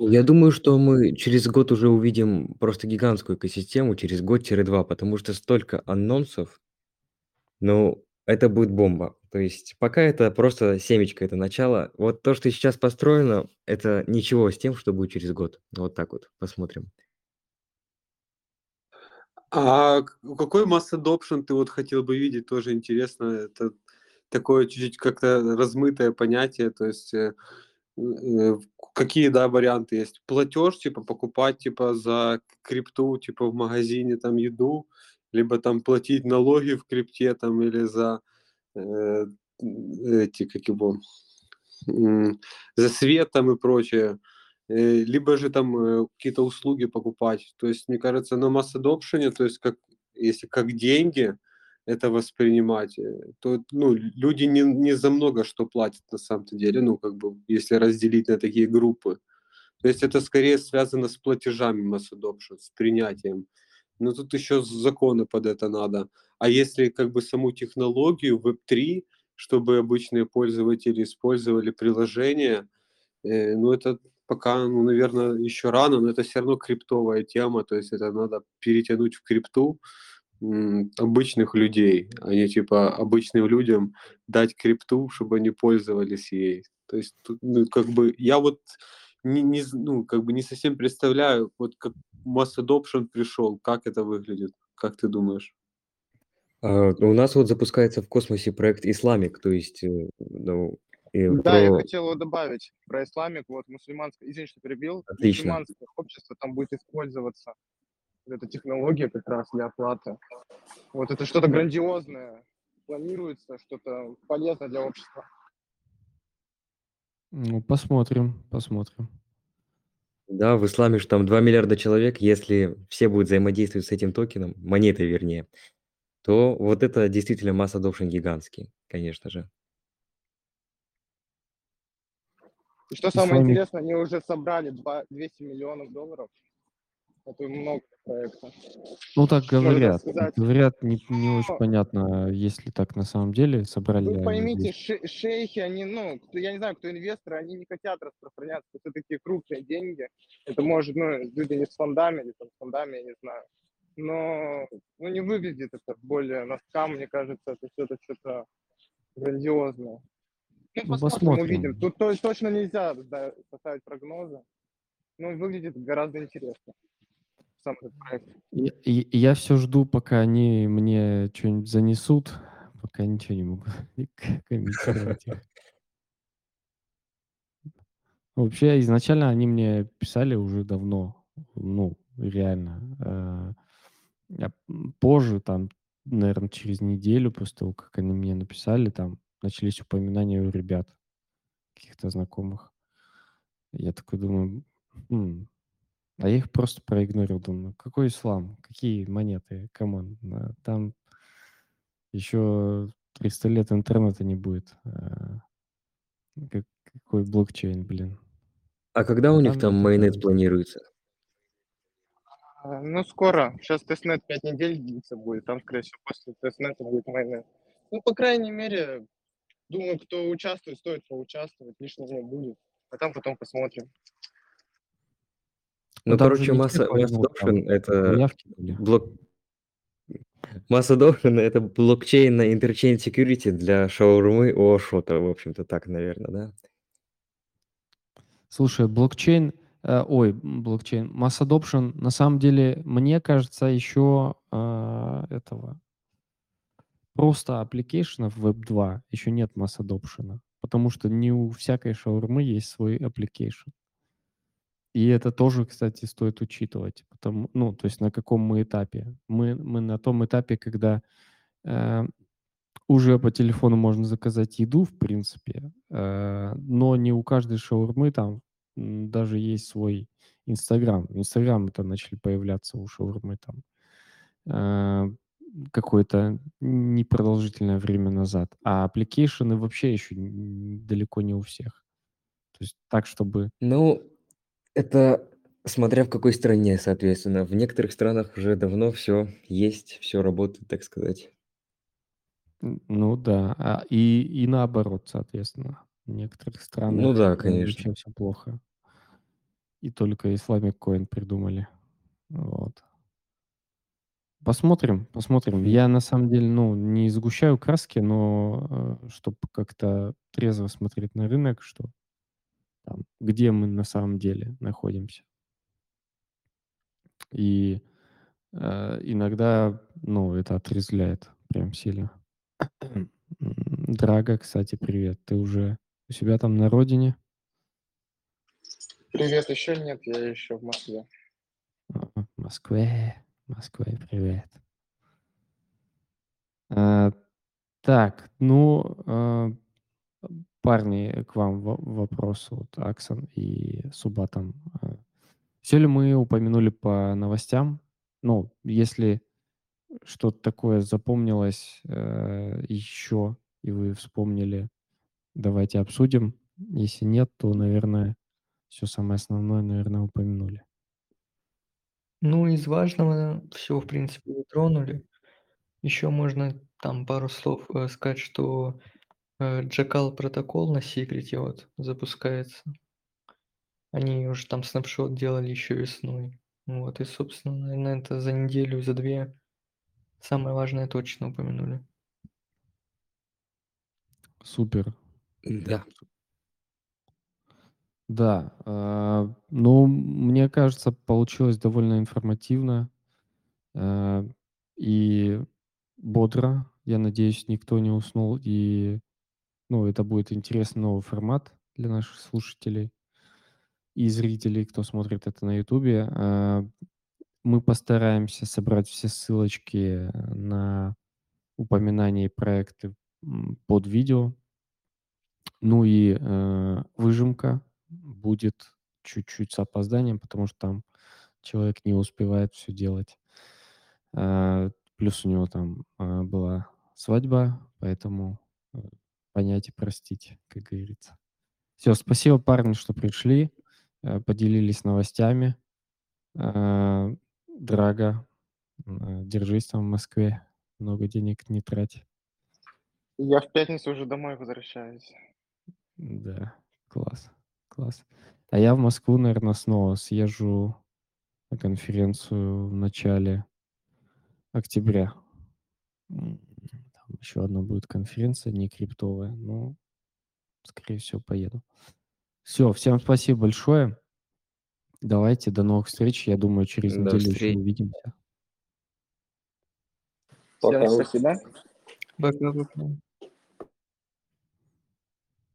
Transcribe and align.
Я 0.02 0.22
думаю, 0.22 0.50
что 0.50 0.78
мы 0.78 1.14
через 1.14 1.46
год 1.46 1.72
уже 1.72 1.90
увидим 1.90 2.54
просто 2.54 2.86
гигантскую 2.86 3.36
экосистему, 3.36 3.94
через 3.96 4.22
год-два, 4.22 4.82
потому 4.82 5.18
что 5.18 5.34
столько 5.34 5.82
анонсов, 5.84 6.58
ну, 7.60 8.02
это 8.24 8.48
будет 8.48 8.70
бомба. 8.70 9.18
То 9.30 9.38
есть 9.38 9.76
пока 9.78 10.00
это 10.00 10.30
просто 10.30 10.78
семечко, 10.78 11.22
это 11.22 11.36
начало. 11.36 11.92
Вот 11.98 12.22
то, 12.22 12.32
что 12.32 12.50
сейчас 12.50 12.78
построено, 12.78 13.46
это 13.66 14.02
ничего 14.06 14.50
с 14.50 14.56
тем, 14.56 14.74
что 14.74 14.94
будет 14.94 15.10
через 15.10 15.32
год. 15.32 15.60
Вот 15.76 15.94
так 15.94 16.12
вот, 16.12 16.30
посмотрим. 16.38 16.90
А 19.50 20.00
какой 20.02 20.64
mass 20.64 20.94
adoption 20.94 21.42
ты 21.42 21.52
вот 21.52 21.68
хотел 21.68 22.02
бы 22.02 22.16
видеть? 22.16 22.46
Тоже 22.46 22.72
интересно. 22.72 23.24
Это 23.24 23.72
такое 24.30 24.66
чуть-чуть 24.66 24.96
как-то 24.96 25.42
размытое 25.58 26.12
понятие. 26.12 26.70
То 26.70 26.86
есть 26.86 27.12
э, 27.12 27.34
какие, 28.94 29.28
да, 29.28 29.48
варианты 29.48 29.96
есть? 29.96 30.22
Платеж, 30.26 30.78
типа 30.78 31.02
покупать, 31.02 31.58
типа 31.58 31.94
за 31.94 32.40
крипту, 32.62 33.18
типа 33.18 33.46
в 33.46 33.54
магазине 33.54 34.16
там 34.16 34.36
еду, 34.36 34.86
либо 35.32 35.58
там 35.58 35.80
платить 35.80 36.24
налоги 36.24 36.74
в 36.74 36.84
крипте 36.84 37.34
там 37.34 37.62
или 37.62 37.84
за 37.84 38.20
э, 38.74 39.26
эти, 39.60 40.44
как 40.46 40.68
его, 40.68 40.96
м, 41.88 42.40
за 42.76 42.88
свет 42.88 43.30
там 43.30 43.50
и 43.50 43.56
прочее. 43.56 44.18
Э, 44.68 45.04
либо 45.04 45.36
же 45.36 45.50
там 45.50 45.76
э, 45.76 46.06
какие-то 46.16 46.44
услуги 46.44 46.86
покупать. 46.86 47.54
То 47.58 47.66
есть, 47.68 47.88
мне 47.88 47.98
кажется, 47.98 48.36
на 48.36 48.50
масс 48.50 48.74
adoption, 48.76 49.30
то 49.32 49.44
есть 49.44 49.58
как, 49.58 49.76
если 50.14 50.46
как 50.46 50.72
деньги 50.72 51.36
это 51.86 52.10
воспринимать, 52.10 52.98
э, 52.98 53.32
то 53.40 53.62
ну, 53.72 53.94
люди 53.94 54.44
не, 54.44 54.62
не 54.62 54.92
за 54.92 55.10
много 55.10 55.44
что 55.44 55.66
платят 55.66 56.02
на 56.12 56.18
самом-то 56.18 56.56
деле, 56.56 56.80
ну, 56.80 56.98
как 56.98 57.16
бы, 57.16 57.36
если 57.48 57.74
разделить 57.76 58.28
на 58.28 58.38
такие 58.38 58.66
группы. 58.66 59.18
То 59.82 59.88
есть 59.88 60.02
это 60.02 60.20
скорее 60.20 60.58
связано 60.58 61.08
с 61.08 61.16
платежами 61.16 61.82
масс 61.82 62.12
adoption, 62.12 62.58
с 62.58 62.70
принятием. 62.70 63.46
Но 63.98 64.12
тут 64.12 64.34
еще 64.34 64.62
законы 64.62 65.26
под 65.26 65.46
это 65.46 65.68
надо. 65.68 66.08
А 66.38 66.48
если 66.48 66.88
как 66.88 67.12
бы 67.12 67.22
саму 67.22 67.52
технологию 67.52 68.38
Web3, 68.38 69.04
чтобы 69.36 69.78
обычные 69.78 70.26
пользователи 70.26 71.02
использовали 71.02 71.70
приложение, 71.70 72.68
э, 73.24 73.56
ну 73.56 73.72
это 73.72 73.98
пока, 74.26 74.64
ну, 74.68 74.82
наверное, 74.82 75.34
еще 75.34 75.70
рано, 75.70 76.00
но 76.00 76.10
это 76.10 76.22
все 76.22 76.38
равно 76.38 76.56
криптовая 76.56 77.24
тема, 77.24 77.64
то 77.64 77.74
есть 77.74 77.92
это 77.92 78.12
надо 78.12 78.42
перетянуть 78.60 79.16
в 79.16 79.22
крипту 79.22 79.80
обычных 80.98 81.54
людей, 81.54 82.10
а 82.20 82.32
не 82.32 82.48
типа 82.48 82.94
обычным 82.94 83.46
людям 83.46 83.94
дать 84.26 84.56
крипту, 84.56 85.08
чтобы 85.10 85.36
они 85.36 85.50
пользовались 85.50 86.32
ей. 86.32 86.64
То 86.86 86.96
есть, 86.96 87.14
тут, 87.22 87.38
ну, 87.42 87.66
как 87.66 87.86
бы, 87.86 88.14
я 88.18 88.38
вот 88.38 88.60
не, 89.22 89.42
не, 89.42 89.62
ну, 89.72 90.04
как 90.04 90.24
бы 90.24 90.32
не 90.32 90.42
совсем 90.42 90.76
представляю, 90.76 91.52
вот 91.58 91.74
как 91.76 91.92
масс 92.24 92.58
adoption 92.58 93.06
пришел, 93.06 93.58
как 93.58 93.86
это 93.86 94.02
выглядит, 94.02 94.52
как 94.74 94.96
ты 94.96 95.08
думаешь? 95.08 95.54
А, 96.62 96.90
у 96.98 97.12
нас 97.12 97.34
вот 97.34 97.48
запускается 97.48 98.02
в 98.02 98.08
космосе 98.08 98.52
проект 98.52 98.84
Исламик, 98.84 99.38
то 99.40 99.50
есть, 99.50 99.84
э, 99.84 100.08
ну, 100.18 100.78
и 101.12 101.28
Да, 101.28 101.58
я 101.58 101.70
про... 101.70 101.78
хотел 101.78 102.04
его 102.04 102.14
добавить 102.14 102.72
про 102.86 103.02
исламик. 103.02 103.44
Вот 103.48 103.66
мусульманское, 103.68 104.30
извини, 104.30 104.46
что 104.46 104.60
перебил, 104.60 105.02
Отлично. 105.06 105.44
мусульманское 105.44 105.88
общество, 105.96 106.36
там 106.38 106.54
будет 106.54 106.72
использоваться 106.72 107.54
эта 108.30 108.46
технология 108.46 109.08
как 109.08 109.26
раз 109.28 109.48
для 109.52 109.66
оплаты. 109.66 110.18
Вот 110.92 111.10
это 111.10 111.26
что-то 111.26 111.48
грандиозное 111.48 112.44
планируется, 112.86 113.58
что-то 113.58 114.16
полезное 114.26 114.68
для 114.68 114.82
общества. 114.82 115.24
Ну, 117.30 117.62
посмотрим, 117.62 118.42
посмотрим. 118.50 119.08
Да, 120.26 120.56
в 120.56 120.64
исламе 120.66 120.98
же 120.98 121.08
там 121.08 121.26
2 121.26 121.40
миллиарда 121.40 121.76
человек, 121.76 122.18
если 122.18 122.76
все 122.88 123.08
будут 123.08 123.26
взаимодействовать 123.26 123.86
с 123.86 123.92
этим 123.92 124.12
токеном, 124.12 124.54
монетой 124.58 125.06
вернее, 125.06 125.46
то 126.22 126.54
вот 126.54 126.82
это 126.82 127.08
действительно 127.08 127.52
масс 127.52 127.74
adoption 127.74 128.06
гигантский, 128.06 128.72
конечно 128.88 129.30
же. 129.30 129.48
И 132.90 132.96
что 132.96 133.10
самое 133.10 133.40
Исламик- 133.40 133.50
интересное, 133.50 133.80
они 133.80 133.94
уже 133.94 134.20
собрали 134.20 134.70
два- 134.70 135.04
200 135.10 135.42
миллионов 135.44 135.92
долларов. 135.92 136.28
Это 137.26 137.48
много 137.48 137.82
проекта. 138.04 138.50
Ну, 139.16 139.26
так 139.26 139.44
говорят. 139.44 140.02
Говорят, 140.36 140.82
не, 140.82 140.96
не 141.08 141.28
очень 141.38 141.52
Но- 141.52 141.58
понятно, 141.58 142.28
если 142.28 142.70
так 142.70 142.96
на 142.96 143.02
самом 143.04 143.32
деле 143.32 143.64
собрали. 143.64 144.06
Вы 144.06 144.22
поймите, 144.24 144.62
200. 144.62 144.72
ше- 144.78 145.06
шейхи, 145.06 145.60
они, 145.60 145.84
ну, 145.84 146.18
кто, 146.18 146.38
я 146.38 146.52
не 146.52 146.58
знаю, 146.58 146.76
кто 146.76 146.90
инвесторы, 146.90 147.36
они 147.36 147.54
не 147.56 147.66
хотят 147.68 148.02
распространяться. 148.02 148.68
Это 148.74 148.90
такие 148.92 149.18
крупные 149.22 149.62
деньги. 149.62 150.08
Это 150.46 150.62
может, 150.62 150.96
ну, 150.96 151.18
люди 151.18 151.54
не 151.54 151.66
с 151.66 151.74
фондами, 151.74 152.22
или 152.22 152.32
там 152.38 152.48
с 152.48 152.56
фондами, 152.58 152.96
я 152.96 153.02
не 153.02 153.14
знаю. 153.22 153.44
Но, 153.96 154.66
ну, 154.98 155.08
не 155.08 155.20
выглядит 155.20 155.70
это 155.74 155.94
более 156.02 156.44
носкам, 156.44 156.92
мне 156.94 157.06
кажется, 157.06 157.42
это 157.52 157.68
что-то 157.74 157.96
что-то 158.02 158.44
грандиозное. 159.16 160.00
Ну, 160.76 160.82
Ну, 160.84 160.88
посмотрим, 160.88 161.18
посмотрим. 161.18 161.44
увидим. 161.44 161.80
Тут 161.80 161.96
то- 161.98 162.14
точно 162.16 162.48
нельзя 162.48 162.94
да, 162.94 163.32
поставить 163.50 163.82
прогнозы. 163.84 164.40
Но 165.18 165.30
выглядит 165.36 165.76
гораздо 165.76 166.22
интересно. 166.22 166.72
Сам 167.62 167.76
этот 167.80 167.92
проект. 167.98 168.28
И- 168.52 169.18
я 169.18 169.34
все 169.34 169.56
жду, 169.56 169.84
пока 169.84 170.20
они 170.20 170.66
мне 170.66 171.30
что-нибудь 171.34 171.68
занесут, 171.68 172.32
пока 172.80 173.04
ничего 173.04 173.34
не 173.34 173.44
могу 173.44 173.64
комментировать. 174.48 175.24
Вообще, 178.36 178.80
изначально 178.80 179.28
они 179.28 179.46
мне 179.46 179.84
писали 179.98 180.34
уже 180.34 180.64
давно, 180.64 181.24
ну, 181.54 181.98
реально. 182.16 182.96
э, 183.04 183.52
Я 184.38 184.52
позже, 185.00 185.40
там, 185.40 185.68
наверное, 186.04 186.48
через 186.48 186.80
неделю 186.80 187.32
после 187.32 187.56
того, 187.58 187.74
как 187.74 187.98
они 187.98 188.12
мне 188.12 188.34
написали, 188.34 188.88
там 188.90 189.18
начались 189.42 189.80
упоминания 189.80 190.40
у 190.40 190.50
ребят, 190.50 190.88
каких-то 191.74 192.10
знакомых. 192.10 192.72
Я 193.72 193.92
такой 193.92 194.18
думаю. 194.18 194.64
А 196.20 196.28
я 196.28 196.36
их 196.36 196.50
просто 196.50 196.82
проигнорил, 196.82 197.40
думаю, 197.40 197.74
какой 197.76 198.08
ислам, 198.08 198.56
какие 198.62 199.04
монеты, 199.06 199.68
come 199.72 199.98
on, 199.98 200.18
а, 200.32 200.52
там 200.62 200.94
еще 202.12 202.88
300 203.14 203.48
лет 203.48 203.72
интернета 203.72 204.24
не 204.24 204.36
будет. 204.36 204.74
а, 204.84 205.40
как- 206.50 206.64
Какой 206.92 207.22
блокчейн, 207.22 207.84
блин. 207.84 208.18
А 208.94 209.04
когда 209.04 209.32
у 209.32 209.40
них 209.40 209.52
Там 209.52 209.60
там 209.60 209.74
этот 209.74 209.82
mainnet 209.84 210.14
да. 210.16 210.20
планируется? 210.22 210.80
А, 212.62 212.82
Ну, 212.82 213.04
скоро. 213.04 213.56
Сейчас 213.62 213.82
testnet 213.84 214.24
5 214.26 214.42
недель 214.42 214.76
длится 214.76 215.14
будет. 215.16 215.44
Там, 215.44 215.60
скорее 215.60 215.82
всего, 215.82 215.98
после 216.04 216.34
testnet 216.40 216.77
а 216.77 216.82
будет 216.82 217.06
mainnet. 217.06 217.44
Ну, 217.92 218.02
по 218.02 218.12
крайней 218.12 218.50
мере, 218.50 219.06
думаю, 219.68 220.00
кто 220.00 220.28
участвует, 220.28 220.78
стоит 220.78 221.06
поучаствовать. 221.06 221.76
Лишнего 221.78 222.12
не 222.12 222.22
будет. 222.22 222.56
А 222.90 222.96
там 222.96 223.12
потом 223.12 223.36
посмотрим. 223.36 223.88
Ну, 226.04 226.12
же 226.12 226.18
короче, 226.18 226.52
mass 226.52 226.86
mass 226.90 227.14
adoption - 227.14 227.68
это 227.68 228.12
блок 228.78 229.08
mass 230.68 230.94
adoption - 230.94 231.38
это 231.38 231.60
блокчейн 231.60 232.36
на 232.36 232.52
interchain 232.52 232.96
security 232.96 233.50
для 233.50 233.88
шаурмы 233.88 234.50
ОАшота. 234.56 235.18
В 235.20 235.28
общем-то, 235.28 235.64
так, 235.64 235.86
наверно, 235.86 236.28
да? 236.30 236.52
Слушай, 238.48 238.88
блокчейн, 238.88 239.52
э, 239.82 240.02
ой, 240.08 240.32
блокчейн, 240.32 241.10
mass 241.12 241.40
adoption, 241.40 241.92
на 241.94 242.10
самом 242.10 242.38
деле, 242.38 242.82
мне 242.84 243.20
кажется, 243.20 243.66
еще, 243.66 244.34
а, 244.50 245.26
этого 245.30 245.78
просто 247.14 247.60
application 247.60 248.24
ов 248.24 248.36
Web 248.38 248.54
2 248.66 249.02
еще 249.10 249.30
нет 249.30 249.52
mass 249.56 249.78
adoption, 249.78 250.38
потому 250.60 250.90
что 250.90 251.08
не 251.08 251.30
у 251.32 251.50
всякой 251.50 251.92
шаурмы 251.94 252.42
есть 252.42 252.70
свой 252.70 252.96
application. 252.96 253.68
И 254.94 255.06
это 255.08 255.30
тоже, 255.32 255.64
кстати, 255.66 256.04
стоит 256.06 256.40
учитывать, 256.40 257.04
потому 257.10 257.48
ну, 257.54 257.72
то 257.72 257.86
есть 257.86 258.00
на 258.00 258.10
каком 258.10 258.40
мы 258.40 258.62
этапе. 258.62 259.14
Мы 259.28 259.54
мы 259.54 259.80
на 259.80 259.98
том 259.98 260.24
этапе, 260.24 260.56
когда, 260.56 261.02
э, 261.64 262.04
уже 262.88 263.18
по 263.20 263.30
телефону 263.32 263.76
можно 263.76 264.04
заказать 264.06 264.58
еду, 264.60 264.84
в 264.84 264.98
принципе, 264.98 265.72
э, 265.90 266.54
но 266.56 266.96
не 266.96 267.12
у 267.12 267.22
каждой 267.24 267.58
шаурмы 267.58 268.12
там, 268.12 268.40
даже 268.76 269.38
есть 269.38 269.68
свой 269.68 270.08
"Инстаграм". 270.46 271.06
"Инстаграмы"-то 271.10 271.82
начали 271.84 272.16
появляться 272.18 272.78
у 272.78 272.86
шаурмы 272.88 273.38
там, 273.38 273.62
э, 274.46 275.10
какое-то 275.72 276.38
непродолжительное 276.60 277.78
время 277.78 278.10
назад, 278.10 278.54
а 278.64 278.84
application 278.84 279.50
ы 279.50 279.56
вообще 279.56 279.92
еще 279.92 280.14
далеко 280.18 281.22
не 281.22 281.34
у 281.34 281.42
всех. 281.42 281.84
То 282.52 282.58
есть 282.64 282.76
так, 282.90 283.06
чтобы 283.06 283.50
Ну, 283.60 284.02
это 284.74 285.28
смотря 285.66 286.04
в 286.04 286.08
какой 286.10 286.32
стране, 286.32 286.78
соответственно. 286.78 287.44
В 287.44 287.54
некоторых 287.54 287.92
странах 287.92 288.36
уже 288.36 288.56
давно 288.56 288.92
всё 288.92 289.28
есть, 289.48 289.98
всё 290.00 290.22
работает, 290.22 290.68
так 290.68 290.82
сказать. 290.84 291.30
Н 292.62 292.78
ну 292.88 293.16
да, 293.16 293.54
а, 293.58 293.82
и 293.88 294.22
и 294.42 294.46
наоборот, 294.46 295.08
соответственно. 295.08 295.82
В 296.06 296.10
некоторых 296.12 296.60
Ну 296.88 297.12
странах, 297.12 297.14
да, 297.14 297.36
конечно. 297.36 297.86
вообще 297.86 297.94
всё 297.94 298.10
плохо. 298.12 298.60
И 299.82 299.90
только 299.90 300.28
Islamic 300.32 300.76
Coin 300.78 301.06
придумали. 301.06 301.66
Вот. 302.30 302.82
Посмотрим, 304.44 305.04
посмотрим. 305.12 305.64
Мгм. 305.64 305.64
Я 305.64 305.86
на 305.86 306.00
самом 306.00 306.30
деле, 306.30 306.48
ну, 306.48 306.74
не 306.74 307.10
сгущаю 307.10 307.58
краски, 307.58 307.98
но, 307.98 308.98
э, 309.02 309.08
чтоб 309.10 309.34
как-то 309.52 310.14
трезво 310.32 310.66
смотреть 310.68 311.14
на 311.14 311.28
рынок, 311.28 311.60
что 311.62 311.84
там, 312.84 313.04
где 313.20 313.50
мы 313.50 313.66
на 313.66 313.84
самом 313.84 314.18
деле 314.18 314.56
находимся. 314.60 315.22
И, 317.32 317.80
э, 318.52 318.98
иногда, 319.02 319.80
ну, 320.02 320.34
это 320.34 320.56
отрезвляет 320.56 321.30
прям 321.48 321.72
сильно. 321.72 322.10
Драга, 323.38 324.38
кстати, 324.38 324.76
привет. 324.76 325.20
Ты 325.24 325.36
уже 325.36 325.78
у 326.08 326.12
себя 326.12 326.38
там 326.38 326.56
на 326.56 326.68
родине? 326.68 327.16
Привет, 329.12 329.48
еще 329.48 329.76
нет, 329.76 330.00
я 330.04 330.28
еще 330.28 330.56
в 330.56 330.62
Москве. 330.62 331.06
В 331.88 332.24
Москве, 332.36 333.24
Москве 333.48 333.98
привет. 334.08 334.48
А, 336.68 337.12
так, 337.80 338.30
ну, 338.38 338.96
а, 339.06 339.50
парни, 340.62 341.24
к 341.28 341.36
вам 341.36 341.60
во 341.62 341.76
вопрос, 341.76 342.48
вот 342.50 342.68
Аксон 342.78 343.28
и 343.36 343.82
Субатом. 343.92 344.54
А, 344.82 344.96
всё 345.62 345.78
ли 345.78 345.86
мы 345.88 346.14
упомянули 346.14 346.70
по 346.70 347.14
новостям? 347.16 347.80
Ну, 348.22 348.52
если 348.64 349.22
что-то 350.04 350.40
такое 350.42 350.80
запомнилось, 350.82 351.82
э, 351.88 352.64
еще, 352.68 353.36
и 353.64 353.72
вы 353.72 353.94
вспомнили, 353.94 354.68
давайте 355.36 355.80
обсудим. 355.80 356.34
Если 356.58 357.04
нет, 357.06 357.30
то, 357.38 357.54
наверное, 357.54 358.16
всё 358.70 358.86
самое 358.86 359.16
основное, 359.16 359.62
наверное, 359.62 360.02
упомянули. 360.02 360.64
Ну, 362.22 362.46
из 362.48 362.66
важного 362.66 363.42
всё, 363.54 363.80
в 363.80 363.86
принципе, 363.86 364.34
затронули. 364.34 365.06
Еще 365.82 366.10
можно 366.10 366.54
там 366.82 367.06
пару 367.06 367.28
слов, 367.28 367.64
э, 367.74 367.88
сказать, 367.88 368.18
что, 368.18 368.80
э, 369.40 369.62
Jackal 369.64 370.14
протокол 370.14 370.72
на 370.72 370.82
секрете 370.82 371.38
вот 371.40 371.68
запускается. 371.78 372.62
Они 373.92 374.26
уже 374.28 374.46
там 374.46 374.62
снапшот 374.64 375.14
делали 375.14 375.48
еще 375.50 375.74
весной. 375.74 376.40
Вот 376.66 377.00
и, 377.00 377.04
собственно, 377.04 377.54
наверно, 377.56 377.88
это 378.00 378.20
за 378.20 378.32
неделю, 378.32 378.82
за 378.82 378.94
2 378.94 379.34
самое 380.20 380.54
важное 380.54 380.88
точно 380.88 381.28
упомянули. 381.28 381.84
Супер. 384.44 384.92
Да. 385.44 385.84
Да, 388.08 388.52
а, 388.64 389.32
ну, 389.50 389.86
мне 389.86 390.48
кажется, 390.48 390.90
получилось 390.92 391.58
довольно 391.58 391.98
информативно, 391.98 392.90
а, 393.74 394.26
и 394.76 395.40
бодро. 395.98 396.70
Я 396.84 396.98
надеюсь, 396.98 397.48
никто 397.48 397.78
не 397.80 397.90
уснул, 397.90 398.38
и, 398.42 399.00
ну, 399.70 399.86
это 399.86 400.04
будет 400.04 400.32
интересный 400.32 400.82
новый 400.82 401.02
формат 401.02 401.54
для 401.76 401.88
наших 401.88 402.20
слушателей 402.20 402.90
и 403.96 404.08
зрителей, 404.08 404.64
кто 404.64 404.82
смотрит 404.82 405.26
это 405.26 405.44
на 405.44 405.58
"Ютубе". 405.58 406.06
А, 406.10 406.64
мы 407.44 407.62
постараемся 407.62 408.46
собрать 408.46 408.88
все 408.88 409.08
ссылочки 409.08 410.10
на 410.34 410.96
упоминания 411.58 412.26
и 412.26 412.30
проекты, 412.30 412.94
под 413.66 413.86
видео. 413.86 414.34
Ну 415.60 415.84
и, 415.84 416.16
э, 416.18 416.82
выжимка 416.96 417.60
будет 417.88 418.72
чуть-чуть 419.02 419.52
с 419.52 419.58
опозданием, 419.58 420.18
потому 420.18 420.46
что 420.46 420.56
там 420.58 420.82
человек 421.42 421.84
не 421.84 421.94
успевает 421.94 422.54
всё 422.54 422.72
делать. 422.72 423.16
А, 424.14 424.70
плюс 424.96 425.24
у 425.24 425.28
него 425.30 425.46
там, 425.46 425.84
а, 425.98 426.22
была 426.24 426.68
свадьба, 426.94 427.60
поэтому, 427.78 428.40
э, 428.74 428.80
понять 429.32 429.68
и 429.68 429.72
простить, 429.72 430.38
как 430.48 430.64
говорится. 430.64 431.16
Всё, 431.76 431.94
спасибо, 431.94 432.38
парни, 432.38 432.74
что 432.74 432.94
пришли, 432.94 433.52
э, 434.04 434.20
поделились 434.20 434.84
новостями. 434.84 435.56
А, 436.38 437.10
Драга, 437.48 438.26
м, 438.86 439.28
держись 439.28 439.66
там 439.68 439.82
в 439.82 439.90
Москве, 439.90 440.46
много 440.80 441.08
денег 441.08 441.48
не 441.50 441.62
трать. 441.62 442.04
Я 443.18 443.40
в 443.40 443.52
пятницу 443.52 443.92
уже 443.92 444.04
домой 444.04 444.36
возвращаюсь. 444.36 445.12
Да, 445.96 446.54
класс, 446.88 447.30
класс. 447.68 448.04
А 448.50 448.58
я 448.58 448.74
в 448.74 448.78
Москву, 448.78 449.18
наверно, 449.18 449.52
снова 449.54 449.94
съезжу 449.94 450.76
на 451.50 451.58
конференцию 451.58 452.68
в 452.68 452.74
начале 452.74 453.46
октября. 454.54 455.14
Еще 457.20 457.44
одна 457.44 457.60
будет 457.62 457.86
конференция 457.86 458.52
не 458.52 458.68
криптовая, 458.68 459.30
но, 459.32 459.74
скорее 460.64 460.98
всего, 460.98 461.20
поеду. 461.20 461.62
Всё, 462.42 462.72
всем 462.72 463.00
спасибо 463.00 463.40
большое. 463.42 463.98
Давайте, 465.00 465.50
до 465.50 465.62
новых 465.62 465.88
встреч. 465.88 466.28
Я 466.28 466.36
думаю, 466.38 466.66
через 466.66 466.94
До 466.94 467.00
неделю 467.00 467.32
еще 467.32 467.32
встреч. 467.32 467.56
увидимся. 467.56 468.14
Всем 470.58 470.82
Пока. 470.82 470.88
спасибо. 470.88 471.34
Пока-пока. 472.18 473.00